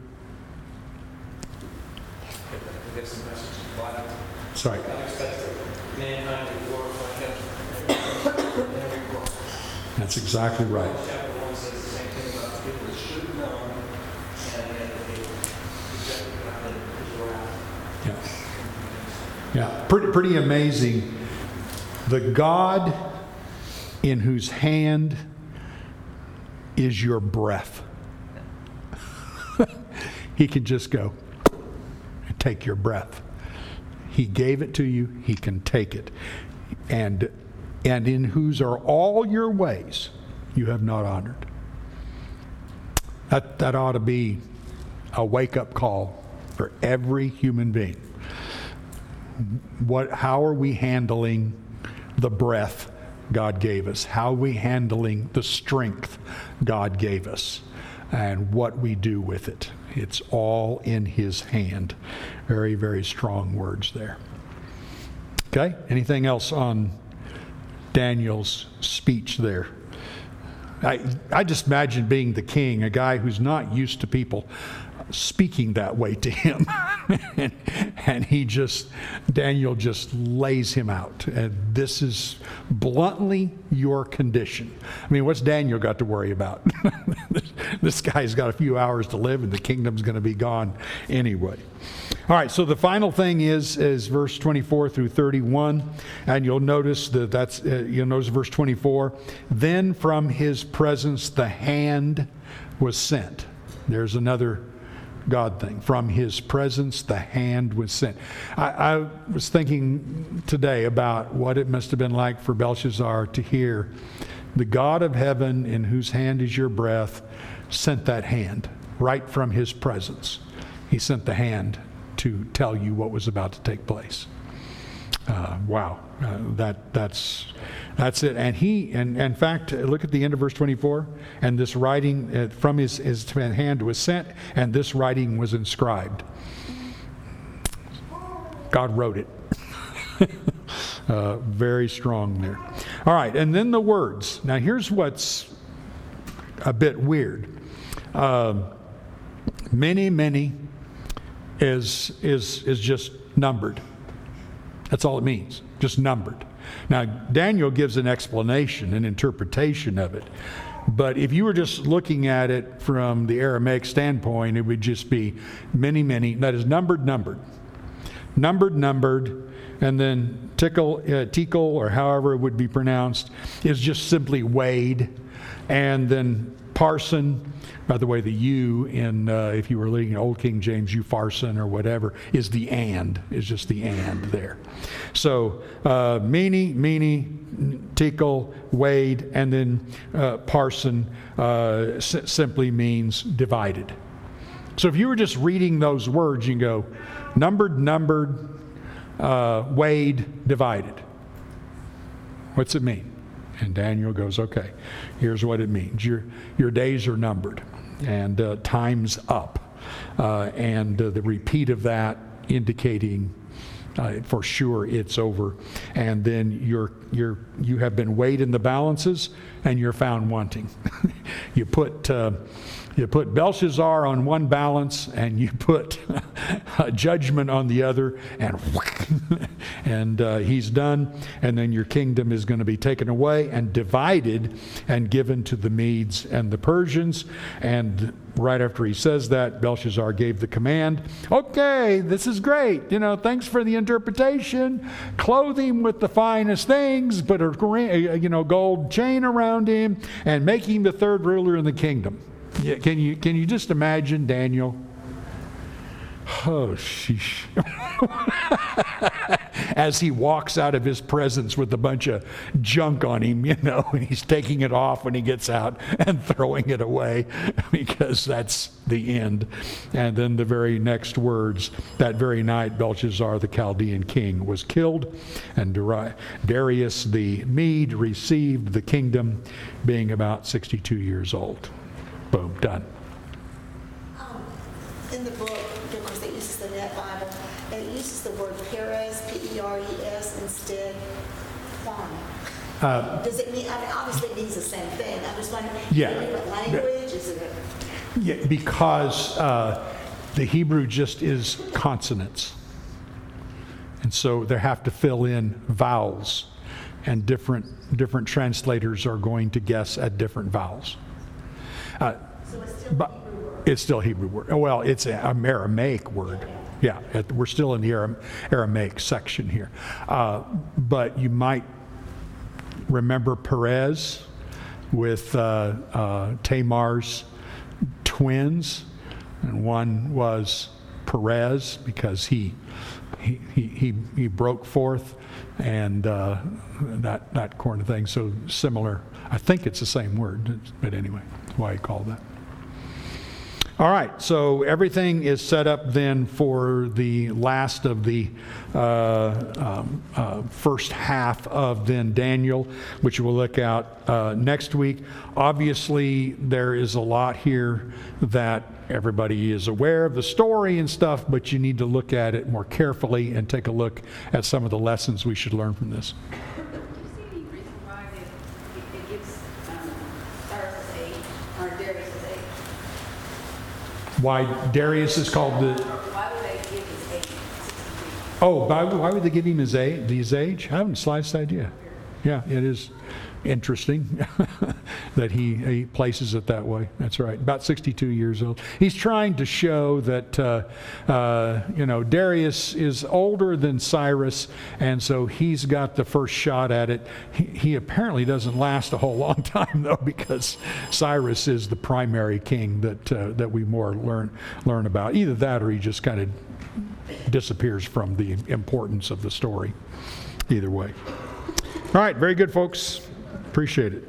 That's 2.94 3.12
the 3.12 3.30
message 3.30 3.58
of 3.58 3.76
the 3.76 3.82
Bible. 3.82 4.04
Sorry. 4.54 4.78
God 4.78 5.02
expects 5.02 5.46
mankind 5.98 6.48
to 6.48 6.54
glorify 6.66 7.12
him. 7.20 7.32
in 8.64 8.80
every 8.80 9.14
book. 9.14 9.28
That's 9.93 9.93
exactly 9.93 9.93
right. 9.93 9.93
Chapter 9.93 9.93
one 9.93 9.93
says 9.93 9.93
the 9.93 9.93
same 9.93 9.93
thing 9.93 9.93
about 9.93 9.93
the 9.93 9.93
people 9.93 9.93
that 9.93 9.93
should 9.93 9.93
have 9.93 9.93
known, 9.93 9.93
and 9.93 9.93
yet 9.93 9.93
they 9.93 9.93
rejected 9.93 9.93
God 9.93 9.93
and 10.04 10.16
exactly 10.18 10.66
right. 10.66 10.94
Yeah. 18.04 18.14
Yeah. 19.54 19.84
Pretty, 19.88 20.12
pretty 20.12 20.36
amazing. 20.36 21.16
The 22.08 22.20
God 22.20 22.94
in 24.02 24.20
whose 24.20 24.50
hand 24.50 25.16
is 26.76 27.02
your 27.02 27.20
breath. 27.20 27.82
he 30.36 30.46
can 30.46 30.64
just 30.64 30.90
go 30.90 31.14
and 32.26 32.38
take 32.38 32.66
your 32.66 32.76
breath. 32.76 33.22
He 34.10 34.26
gave 34.26 34.60
it 34.60 34.74
to 34.74 34.84
you, 34.84 35.08
he 35.24 35.34
can 35.34 35.62
take 35.62 35.94
it. 35.94 36.10
And 36.90 37.30
and 37.84 38.08
in 38.08 38.24
whose 38.24 38.60
are 38.60 38.78
all 38.78 39.26
your 39.26 39.50
ways 39.50 40.10
you 40.54 40.66
have 40.66 40.82
not 40.82 41.04
honored. 41.04 41.46
That 43.28 43.58
that 43.58 43.74
ought 43.74 43.92
to 43.92 44.00
be 44.00 44.38
a 45.12 45.24
wake-up 45.24 45.74
call 45.74 46.24
for 46.56 46.72
every 46.82 47.28
human 47.28 47.72
being 47.72 48.00
what 49.84 50.10
how 50.10 50.44
are 50.44 50.54
we 50.54 50.74
handling 50.74 51.52
the 52.18 52.30
breath 52.30 52.90
God 53.32 53.58
gave 53.58 53.88
us? 53.88 54.04
How 54.04 54.30
are 54.30 54.36
we 54.36 54.52
handling 54.54 55.30
the 55.32 55.42
strength 55.42 56.18
God 56.62 56.98
gave 56.98 57.26
us? 57.26 57.62
And 58.12 58.52
what 58.52 58.78
we 58.78 58.94
do 58.94 59.20
with 59.20 59.48
it. 59.48 59.70
It's 59.94 60.20
all 60.30 60.80
in 60.84 61.06
his 61.06 61.40
hand. 61.40 61.96
Very, 62.46 62.74
very 62.74 63.02
strong 63.02 63.56
words 63.56 63.92
there. 63.92 64.18
Okay? 65.48 65.74
Anything 65.88 66.26
else 66.26 66.52
on 66.52 66.92
Daniel's 67.94 68.66
speech 68.80 69.38
there? 69.38 69.68
I, 70.82 71.00
I 71.32 71.44
just 71.44 71.66
imagine 71.66 72.06
being 72.06 72.34
the 72.34 72.42
king, 72.42 72.82
a 72.82 72.90
guy 72.90 73.16
who's 73.16 73.40
not 73.40 73.72
used 73.72 74.02
to 74.02 74.06
people 74.06 74.46
speaking 75.10 75.72
that 75.74 75.96
way 75.96 76.14
to 76.16 76.30
him. 76.30 76.66
and, 77.08 77.52
and 78.06 78.24
he 78.24 78.44
just, 78.44 78.88
Daniel 79.32 79.74
just 79.74 80.14
lays 80.14 80.74
him 80.74 80.90
out. 80.90 81.26
And 81.26 81.74
this 81.74 82.02
is 82.02 82.36
bluntly 82.70 83.50
your 83.70 84.04
condition. 84.04 84.76
I 85.02 85.12
mean, 85.12 85.24
what's 85.24 85.40
Daniel 85.40 85.78
got 85.78 85.98
to 85.98 86.04
worry 86.04 86.30
about? 86.30 86.62
this 87.82 88.00
guy's 88.00 88.34
got 88.34 88.50
a 88.50 88.52
few 88.52 88.78
hours 88.78 89.06
to 89.08 89.16
live 89.16 89.42
and 89.42 89.52
the 89.52 89.58
kingdom's 89.58 90.02
going 90.02 90.14
to 90.14 90.20
be 90.20 90.34
gone 90.34 90.74
anyway. 91.08 91.58
All 92.26 92.36
right, 92.36 92.50
so 92.50 92.64
the 92.64 92.76
final 92.76 93.12
thing 93.12 93.42
is 93.42 93.76
is 93.76 94.06
verse 94.06 94.38
24 94.38 94.88
through 94.88 95.10
31, 95.10 95.82
and 96.26 96.42
you'll 96.42 96.58
notice 96.58 97.10
that 97.10 97.30
that's 97.30 97.62
uh, 97.62 97.84
you'll 97.86 98.06
notice 98.06 98.28
verse 98.28 98.48
24. 98.48 99.12
Then 99.50 99.92
from 99.92 100.30
his 100.30 100.64
presence 100.64 101.28
the 101.28 101.48
hand 101.48 102.26
was 102.80 102.96
sent. 102.96 103.44
There's 103.88 104.14
another 104.14 104.62
God 105.28 105.60
thing. 105.60 105.80
From 105.80 106.08
his 106.08 106.40
presence, 106.40 107.02
the 107.02 107.16
hand 107.16 107.74
was 107.74 107.92
sent. 107.92 108.16
I, 108.56 108.70
I, 108.70 109.06
was 109.32 109.48
thinking 109.48 110.42
today 110.46 110.84
about 110.84 111.34
what 111.34 111.58
it 111.58 111.68
must 111.68 111.90
have 111.90 111.98
been 111.98 112.12
like 112.12 112.40
for 112.40 112.54
Belshazzar 112.54 113.28
to 113.28 113.42
hear 113.42 113.90
the 114.56 114.64
God 114.64 115.02
of 115.02 115.14
heaven, 115.14 115.66
in 115.66 115.84
whose 115.84 116.10
hand 116.10 116.40
is 116.40 116.56
your 116.56 116.68
breath, 116.68 117.22
sent 117.70 118.04
that 118.04 118.24
hand 118.24 118.68
right 118.98 119.28
from 119.28 119.50
his 119.50 119.72
presence. 119.72 120.38
He 120.90 120.98
sent 120.98 121.24
the 121.26 121.34
hand 121.34 121.78
to 122.18 122.44
tell 122.52 122.76
you 122.76 122.94
what 122.94 123.10
was 123.10 123.26
about 123.26 123.52
to 123.52 123.60
take 123.62 123.86
place. 123.86 124.26
Uh, 125.26 125.58
wow, 125.66 126.00
uh, 126.22 126.38
that 126.56 126.92
that's 126.92 127.46
that's 127.96 128.22
it. 128.22 128.36
And 128.36 128.56
he, 128.56 128.92
and, 128.92 129.20
in 129.20 129.34
fact, 129.34 129.72
look 129.72 130.04
at 130.04 130.10
the 130.10 130.24
end 130.24 130.34
of 130.34 130.40
verse 130.40 130.54
24. 130.54 131.06
And 131.42 131.58
this 131.58 131.76
writing 131.76 132.36
uh, 132.36 132.48
from 132.48 132.78
his, 132.78 132.96
his 132.96 133.30
hand 133.30 133.82
was 133.82 133.98
sent, 133.98 134.28
and 134.56 134.72
this 134.72 134.94
writing 134.94 135.38
was 135.38 135.54
inscribed. 135.54 136.24
God 138.70 138.96
wrote 138.96 139.16
it. 139.16 139.28
uh, 141.08 141.36
very 141.36 141.88
strong 141.88 142.40
there. 142.40 142.58
All 143.06 143.14
right, 143.14 143.34
and 143.34 143.54
then 143.54 143.70
the 143.70 143.80
words. 143.80 144.42
Now, 144.44 144.58
here's 144.58 144.90
what's 144.90 145.54
a 146.62 146.72
bit 146.72 146.98
weird. 146.98 147.48
Um, 148.14 148.64
mene, 149.72 150.14
mene 150.14 150.68
is 151.60 152.12
is 152.22 152.62
is 152.64 152.80
just 152.80 153.12
numbered. 153.36 153.80
That's 154.90 155.04
all 155.04 155.18
it 155.18 155.24
means, 155.24 155.62
just 155.78 155.98
numbered. 155.98 156.44
Now, 156.88 157.04
Daniel 157.04 157.70
gives 157.70 157.96
an 157.96 158.06
explanation, 158.06 158.94
an 158.94 159.04
interpretation 159.04 159.98
of 159.98 160.14
it. 160.14 160.24
But 160.86 161.16
if 161.16 161.32
you 161.32 161.44
were 161.44 161.52
just 161.52 161.86
looking 161.86 162.26
at 162.26 162.50
it 162.50 162.82
from 162.82 163.26
the 163.26 163.40
Aramaic 163.40 163.84
standpoint, 163.84 164.56
it 164.56 164.62
would 164.62 164.80
just 164.80 165.08
be 165.08 165.34
mene, 165.72 166.06
mene, 166.06 166.40
that 166.40 166.54
is 166.54 166.66
numbered, 166.66 167.06
numbered. 167.06 167.38
Numbered, 168.36 168.76
numbered, 168.76 169.52
and 169.80 169.98
then 169.98 170.50
tekel, 170.56 171.02
uh, 171.06 171.24
tekel, 171.26 171.60
or 171.60 171.88
however 171.88 172.34
it 172.34 172.38
would 172.38 172.56
be 172.56 172.68
pronounced, 172.68 173.30
is 173.62 173.80
just 173.80 174.08
simply 174.08 174.42
weighed. 174.42 175.08
And 175.68 176.08
then 176.08 176.54
parsin, 176.74 177.40
by 177.86 177.98
the 177.98 178.06
way, 178.06 178.20
the 178.20 178.32
U 178.32 178.86
in, 178.86 179.28
uh, 179.28 179.48
if 179.48 179.70
you 179.70 179.78
were 179.78 179.88
reading 179.88 180.16
Old 180.16 180.38
King 180.38 180.60
James, 180.60 180.94
upharsin 180.94 181.56
or 181.56 181.66
whatever, 181.66 182.14
is 182.32 182.50
the 182.50 182.68
and, 182.70 183.20
is 183.30 183.46
just 183.46 183.68
the 183.68 183.84
and 183.84 184.24
there. 184.24 184.58
So, 185.12 185.62
uh, 185.84 186.20
mene, 186.22 186.74
tekel, 187.94 188.54
weighed, 188.72 189.30
and 189.32 189.52
then 189.52 189.86
uh, 190.12 190.38
parsin 190.38 191.06
uh, 191.38 192.00
simply 192.00 192.70
means 192.70 193.22
divided. 193.22 193.92
So 194.76 194.88
if 194.88 194.96
you 194.96 195.06
were 195.06 195.16
just 195.16 195.36
reading 195.36 195.78
those 195.78 196.08
words, 196.08 196.48
you 196.48 196.54
can 196.54 196.60
go 196.60 196.84
numbered, 197.36 197.78
numbered, 197.78 198.60
uh, 199.20 199.64
weighed, 199.70 200.46
divided. 200.48 201.00
What's 202.54 202.74
it 202.74 202.82
mean? 202.82 203.13
And 203.60 203.74
Daniel 203.74 204.12
goes, 204.12 204.38
okay, 204.38 204.70
here's 205.20 205.44
what 205.44 205.60
it 205.60 205.68
means. 205.68 206.04
Your, 206.04 206.24
your 206.58 206.70
days 206.70 207.06
are 207.06 207.16
numbered 207.16 207.62
and 208.06 208.40
uh, 208.40 208.56
time's 208.62 209.18
up. 209.28 209.60
Uh, 210.18 210.50
and 210.56 211.00
uh, 211.00 211.10
the 211.10 211.22
repeat 211.22 211.70
of 211.70 211.82
that 211.82 212.18
indicating 212.48 213.34
uh, 213.98 214.20
for 214.22 214.42
sure 214.42 214.86
it's 214.86 215.18
over. 215.18 215.56
And 215.94 216.24
then 216.24 216.60
you're, 216.62 216.92
you're, 217.12 217.38
you 217.60 217.78
have 217.78 217.94
been 217.94 218.16
weighed 218.16 218.40
in 218.40 218.50
the 218.50 218.58
balances 218.58 219.30
and 219.64 219.78
you're 219.78 219.92
found 219.92 220.30
wanting. 220.30 220.68
you 221.54 221.66
put. 221.66 222.10
Uh, 222.94 223.00
you 223.00 223.06
put 223.06 223.34
Belshazzar 223.34 224.06
on 224.06 224.24
one 224.24 224.46
balance 224.46 225.08
and 225.08 225.38
you 225.38 225.50
put 225.52 225.98
judgment 226.94 227.50
on 227.50 227.66
the 227.66 227.82
other, 227.82 228.18
and 228.38 228.60
and 229.84 230.20
uh, 230.20 230.38
he's 230.38 230.70
done. 230.70 231.14
And 231.42 231.56
then 231.56 231.72
your 231.72 231.84
kingdom 231.84 232.32
is 232.32 232.44
going 232.44 232.58
to 232.58 232.64
be 232.64 232.76
taken 232.76 233.08
away 233.08 233.50
and 233.50 233.72
divided 233.72 234.58
and 234.88 235.10
given 235.10 235.44
to 235.44 235.56
the 235.56 235.70
Medes 235.70 236.24
and 236.26 236.50
the 236.50 236.58
Persians. 236.58 237.24
And 237.60 238.12
right 238.36 238.60
after 238.60 238.84
he 238.84 238.94
says 238.94 239.28
that, 239.28 239.60
Belshazzar 239.60 240.12
gave 240.12 240.40
the 240.40 240.46
command 240.46 241.02
okay, 241.30 242.00
this 242.00 242.26
is 242.26 242.40
great. 242.40 242.90
You 242.90 242.98
know, 242.98 243.16
thanks 243.16 243.46
for 243.46 243.64
the 243.64 243.76
interpretation. 243.76 244.88
Clothe 245.16 245.58
him 245.58 245.82
with 245.82 246.00
the 246.00 246.08
finest 246.08 246.66
things, 246.66 247.22
put 247.22 247.40
a 247.40 248.18
you 248.18 248.28
know, 248.28 248.44
gold 248.44 248.90
chain 248.90 249.24
around 249.24 249.68
him, 249.68 250.00
and 250.24 250.44
make 250.44 250.64
him 250.64 250.82
the 250.82 250.92
third 250.92 251.24
ruler 251.24 251.56
in 251.56 251.64
the 251.64 251.72
kingdom. 251.72 252.20
Yeah, 252.64 252.76
can 252.76 252.98
you 252.98 253.14
can 253.14 253.36
you 253.36 253.44
just 253.44 253.70
imagine 253.70 254.26
Daniel? 254.26 254.74
Oh, 256.46 256.74
sheesh. 256.74 257.44
As 259.76 260.00
he 260.00 260.10
walks 260.10 260.56
out 260.56 260.74
of 260.74 260.82
his 260.82 261.02
presence 261.02 261.58
with 261.58 261.70
a 261.74 261.76
bunch 261.76 262.06
of 262.06 262.24
junk 262.62 263.04
on 263.04 263.20
him, 263.20 263.44
you 263.44 263.56
know, 263.62 263.84
and 263.92 264.04
he's 264.04 264.22
taking 264.22 264.62
it 264.62 264.72
off 264.72 265.04
when 265.04 265.12
he 265.12 265.20
gets 265.20 265.50
out 265.50 265.78
and 265.98 266.24
throwing 266.24 266.70
it 266.70 266.80
away 266.80 267.26
because 267.70 268.24
that's 268.24 268.70
the 268.86 269.18
end. 269.18 269.46
And 269.92 270.16
then 270.16 270.36
the 270.36 270.46
very 270.46 270.78
next 270.78 271.18
words 271.18 271.70
that 271.98 272.14
very 272.14 272.42
night, 272.42 272.78
Belshazzar, 272.78 273.40
the 273.40 273.48
Chaldean 273.48 274.04
king, 274.04 274.46
was 274.46 274.62
killed, 274.62 275.14
and 275.54 275.74
Darius 275.74 277.04
the 277.04 277.44
Mede 277.44 277.92
received 277.92 278.72
the 278.72 278.80
kingdom, 278.80 279.42
being 279.84 280.12
about 280.12 280.46
62 280.46 280.96
years 280.96 281.34
old. 281.34 281.68
Boom, 282.30 282.56
done. 282.60 282.84
in 285.12 285.22
the 285.24 285.30
book, 285.32 285.48
of 285.50 286.04
course, 286.04 286.22
it 286.24 286.34
uses 286.34 286.56
the 286.56 286.68
Net 286.70 286.94
Bible, 286.96 287.28
and 287.72 287.80
it 287.84 287.92
uses 287.92 288.22
the 288.24 288.30
word 288.32 288.52
Peres, 288.70 289.22
P-E-R-E-S, 289.30 290.42
instead. 290.42 290.94
Why? 291.84 292.08
Uh, 292.84 293.22
Does 293.22 293.38
it 293.38 293.52
mean, 293.52 293.66
I 293.70 293.80
mean, 293.80 293.90
obviously 293.94 294.30
it 294.30 294.36
means 294.36 294.56
the 294.56 294.60
same 294.60 294.88
thing. 294.98 295.20
I'm 295.24 295.36
just 295.36 295.52
wondering, 295.52 295.76
is 295.76 295.92
Yeah. 295.96 296.10
it 296.10 296.16
a 296.16 296.20
different 296.26 296.48
language? 296.50 297.12
Is 297.12 297.28
it 297.30 297.42
a? 297.42 298.20
Yeah, 298.20 298.46
because 298.46 299.38
uh, 299.38 299.94
the 300.34 300.44
Hebrew 300.44 300.86
just 300.88 301.22
is 301.22 301.62
consonants. 301.74 302.54
And 304.02 304.12
so 304.12 304.44
they 304.44 304.58
have 304.58 304.82
to 304.82 304.90
fill 304.90 305.24
in 305.26 305.50
vowels, 305.68 306.46
and 307.06 307.24
different, 307.24 307.96
different 307.96 308.26
translators 308.26 309.06
are 309.06 309.16
going 309.16 309.50
to 309.50 309.60
guess 309.60 309.96
at 309.96 310.18
different 310.18 310.50
vowels. 310.50 310.96
Uh, 312.00 312.14
But 312.92 313.12
it's 313.66 313.80
still 313.82 314.00
Hebrew 314.00 314.28
word. 314.28 314.52
Well, 314.52 314.82
it's 314.82 315.06
an 315.06 315.44
Aramaic 315.44 316.10
word. 316.12 316.46
Yeah, 316.80 317.00
it- 317.14 317.32
we're 317.32 317.46
still 317.46 317.74
in 317.74 317.80
the 317.80 317.92
Aram- 317.92 318.16
Aramaic 318.52 319.00
section 319.00 319.48
here. 319.48 319.70
Uh, 320.08 320.42
But 320.76 321.18
you 321.18 321.30
might 321.30 321.64
remember 322.88 323.36
Perez 323.36 324.22
with 324.92 325.34
uh, 325.34 325.72
uh, 325.92 326.34
Tamar's 326.42 327.24
twins, 328.04 328.84
and 329.42 329.64
one 329.64 330.12
was 330.14 330.68
Perez 331.06 331.78
because 331.84 332.26
he 332.26 332.54
he 333.18 333.40
he, 333.54 333.94
he, 334.14 334.28
broke 334.28 334.64
forth, 334.66 335.14
and 335.58 336.06
uh, 336.06 336.36
that 336.80 337.32
that 337.34 337.56
of 337.80 337.86
thing. 337.86 338.06
So 338.06 338.32
similar. 338.46 339.00
I 339.34 339.38
think 339.38 339.66
it's 339.66 339.80
the 339.80 339.86
same 339.86 340.14
word, 340.16 340.60
but 340.80 340.94
anyway, 340.94 341.20
that's 341.44 341.58
why 341.58 341.72
he 341.72 341.78
called 341.78 342.06
that. 342.06 342.20
All 343.80 343.90
right, 343.90 344.22
so 344.22 344.62
everything 344.62 345.24
is 345.24 345.42
set 345.42 345.66
up 345.66 345.92
then 345.92 346.24
for 346.26 346.88
the 346.94 347.30
last 347.30 347.84
of 347.84 348.04
the 348.04 348.30
uh, 348.72 349.52
um, 349.56 350.00
uh, 350.14 350.42
first 350.42 350.92
half 350.92 351.48
of 351.48 351.84
then 351.84 352.14
Daniel, 352.14 352.68
which 353.00 353.18
we'll 353.18 353.34
look 353.34 353.58
at 353.58 353.86
uh, 354.08 354.34
next 354.38 354.76
week. 354.76 354.98
Obviously, 355.36 356.34
there 356.34 356.76
is 356.76 356.94
a 356.94 357.00
lot 357.00 357.34
here 357.34 357.92
that 358.22 358.62
everybody 358.88 359.50
is 359.50 359.66
aware 359.66 360.04
of 360.04 360.14
the 360.14 360.22
story 360.22 360.78
and 360.78 360.88
stuff, 360.88 361.24
but 361.28 361.50
you 361.50 361.58
need 361.58 361.78
to 361.78 361.86
look 361.86 362.12
at 362.12 362.36
it 362.36 362.48
more 362.48 362.64
carefully 362.66 363.34
and 363.34 363.48
take 363.48 363.66
a 363.66 363.72
look 363.72 364.00
at 364.32 364.44
some 364.44 364.62
of 364.64 364.70
the 364.70 364.78
lessons 364.78 365.26
we 365.26 365.34
should 365.34 365.52
learn 365.52 365.74
from 365.74 365.90
this. 365.90 366.14
Do 366.54 366.62
you 366.62 366.68
see 367.16 367.22
any 367.32 367.40
reason 367.46 367.72
why 367.86 368.04
it, 368.14 368.20
it- 368.78 369.00
it 369.00 369.08
gives 369.10 369.38
um, 369.68 369.90
Cyrus's 370.48 370.94
age, 371.00 371.24
or 371.60 371.68
Darius's 371.76 372.24
age? 372.24 372.38
Why 374.24 374.44
Darius 374.72 375.18
is 375.18 375.28
called 375.28 375.62
the. 375.62 375.84
Oh, 378.40 378.64
why, 378.64 378.84
why 378.84 379.10
would 379.10 379.22
they 379.22 379.28
give 379.28 379.44
him 379.44 379.58
his 379.58 379.74
age? 379.74 380.08
His 380.08 380.32
age? 380.32 380.68
I 380.72 380.78
haven't 380.78 380.92
the 380.92 380.96
slightest 380.96 381.34
idea. 381.34 381.70
Yeah, 382.24 382.40
it 382.48 382.64
is 382.64 382.88
interesting 383.44 384.26
that 385.16 385.30
he, 385.30 385.54
he 385.54 385.84
places 385.84 386.34
it 386.34 386.46
that 386.46 386.64
way. 386.64 386.88
That's 386.98 387.18
right. 387.18 387.38
About 387.38 387.62
62 387.62 388.06
years 388.06 388.42
old. 388.42 388.60
He's 388.78 388.94
trying 388.94 389.34
to 389.34 389.46
show 389.46 390.00
that, 390.02 390.38
uh, 390.38 390.64
uh, 391.10 391.62
you 391.76 391.86
know, 391.86 392.02
Darius 392.02 392.74
is 392.74 393.04
older 393.04 393.56
than 393.56 393.78
Cyrus, 393.78 394.48
and 394.80 395.02
so 395.02 395.26
he's 395.26 395.64
got 395.66 395.96
the 395.96 396.04
first 396.04 396.34
shot 396.34 396.70
at 396.70 396.90
it. 396.90 397.06
He, 397.32 397.44
he 397.44 397.74
apparently 397.74 398.24
doesn't 398.24 398.58
last 398.58 398.92
a 398.92 398.98
whole 398.98 399.16
long 399.24 399.42
time, 399.42 399.82
though, 399.82 400.00
because 400.02 400.56
Cyrus 400.90 401.48
is 401.48 401.68
the 401.68 401.76
primary 401.76 402.40
king 402.40 402.80
that, 402.80 403.12
uh, 403.12 403.28
that 403.32 403.50
we 403.50 403.64
more 403.64 403.94
learn, 403.94 404.30
learn 404.64 404.86
about. 404.86 405.14
Either 405.14 405.34
that 405.34 405.62
or 405.62 405.70
he 405.70 405.78
just 405.78 406.02
kind 406.02 406.20
of 406.20 407.30
disappears 407.30 407.84
from 407.84 408.16
the 408.16 408.36
importance 408.48 409.10
of 409.10 409.22
the 409.22 409.30
story. 409.30 409.72
Either 410.50 410.70
way. 410.70 410.92
All 411.94 412.00
right, 412.00 412.16
very 412.16 412.34
good, 412.34 412.52
folks. 412.52 413.06
Appreciate 413.54 413.94
it. 413.94 414.02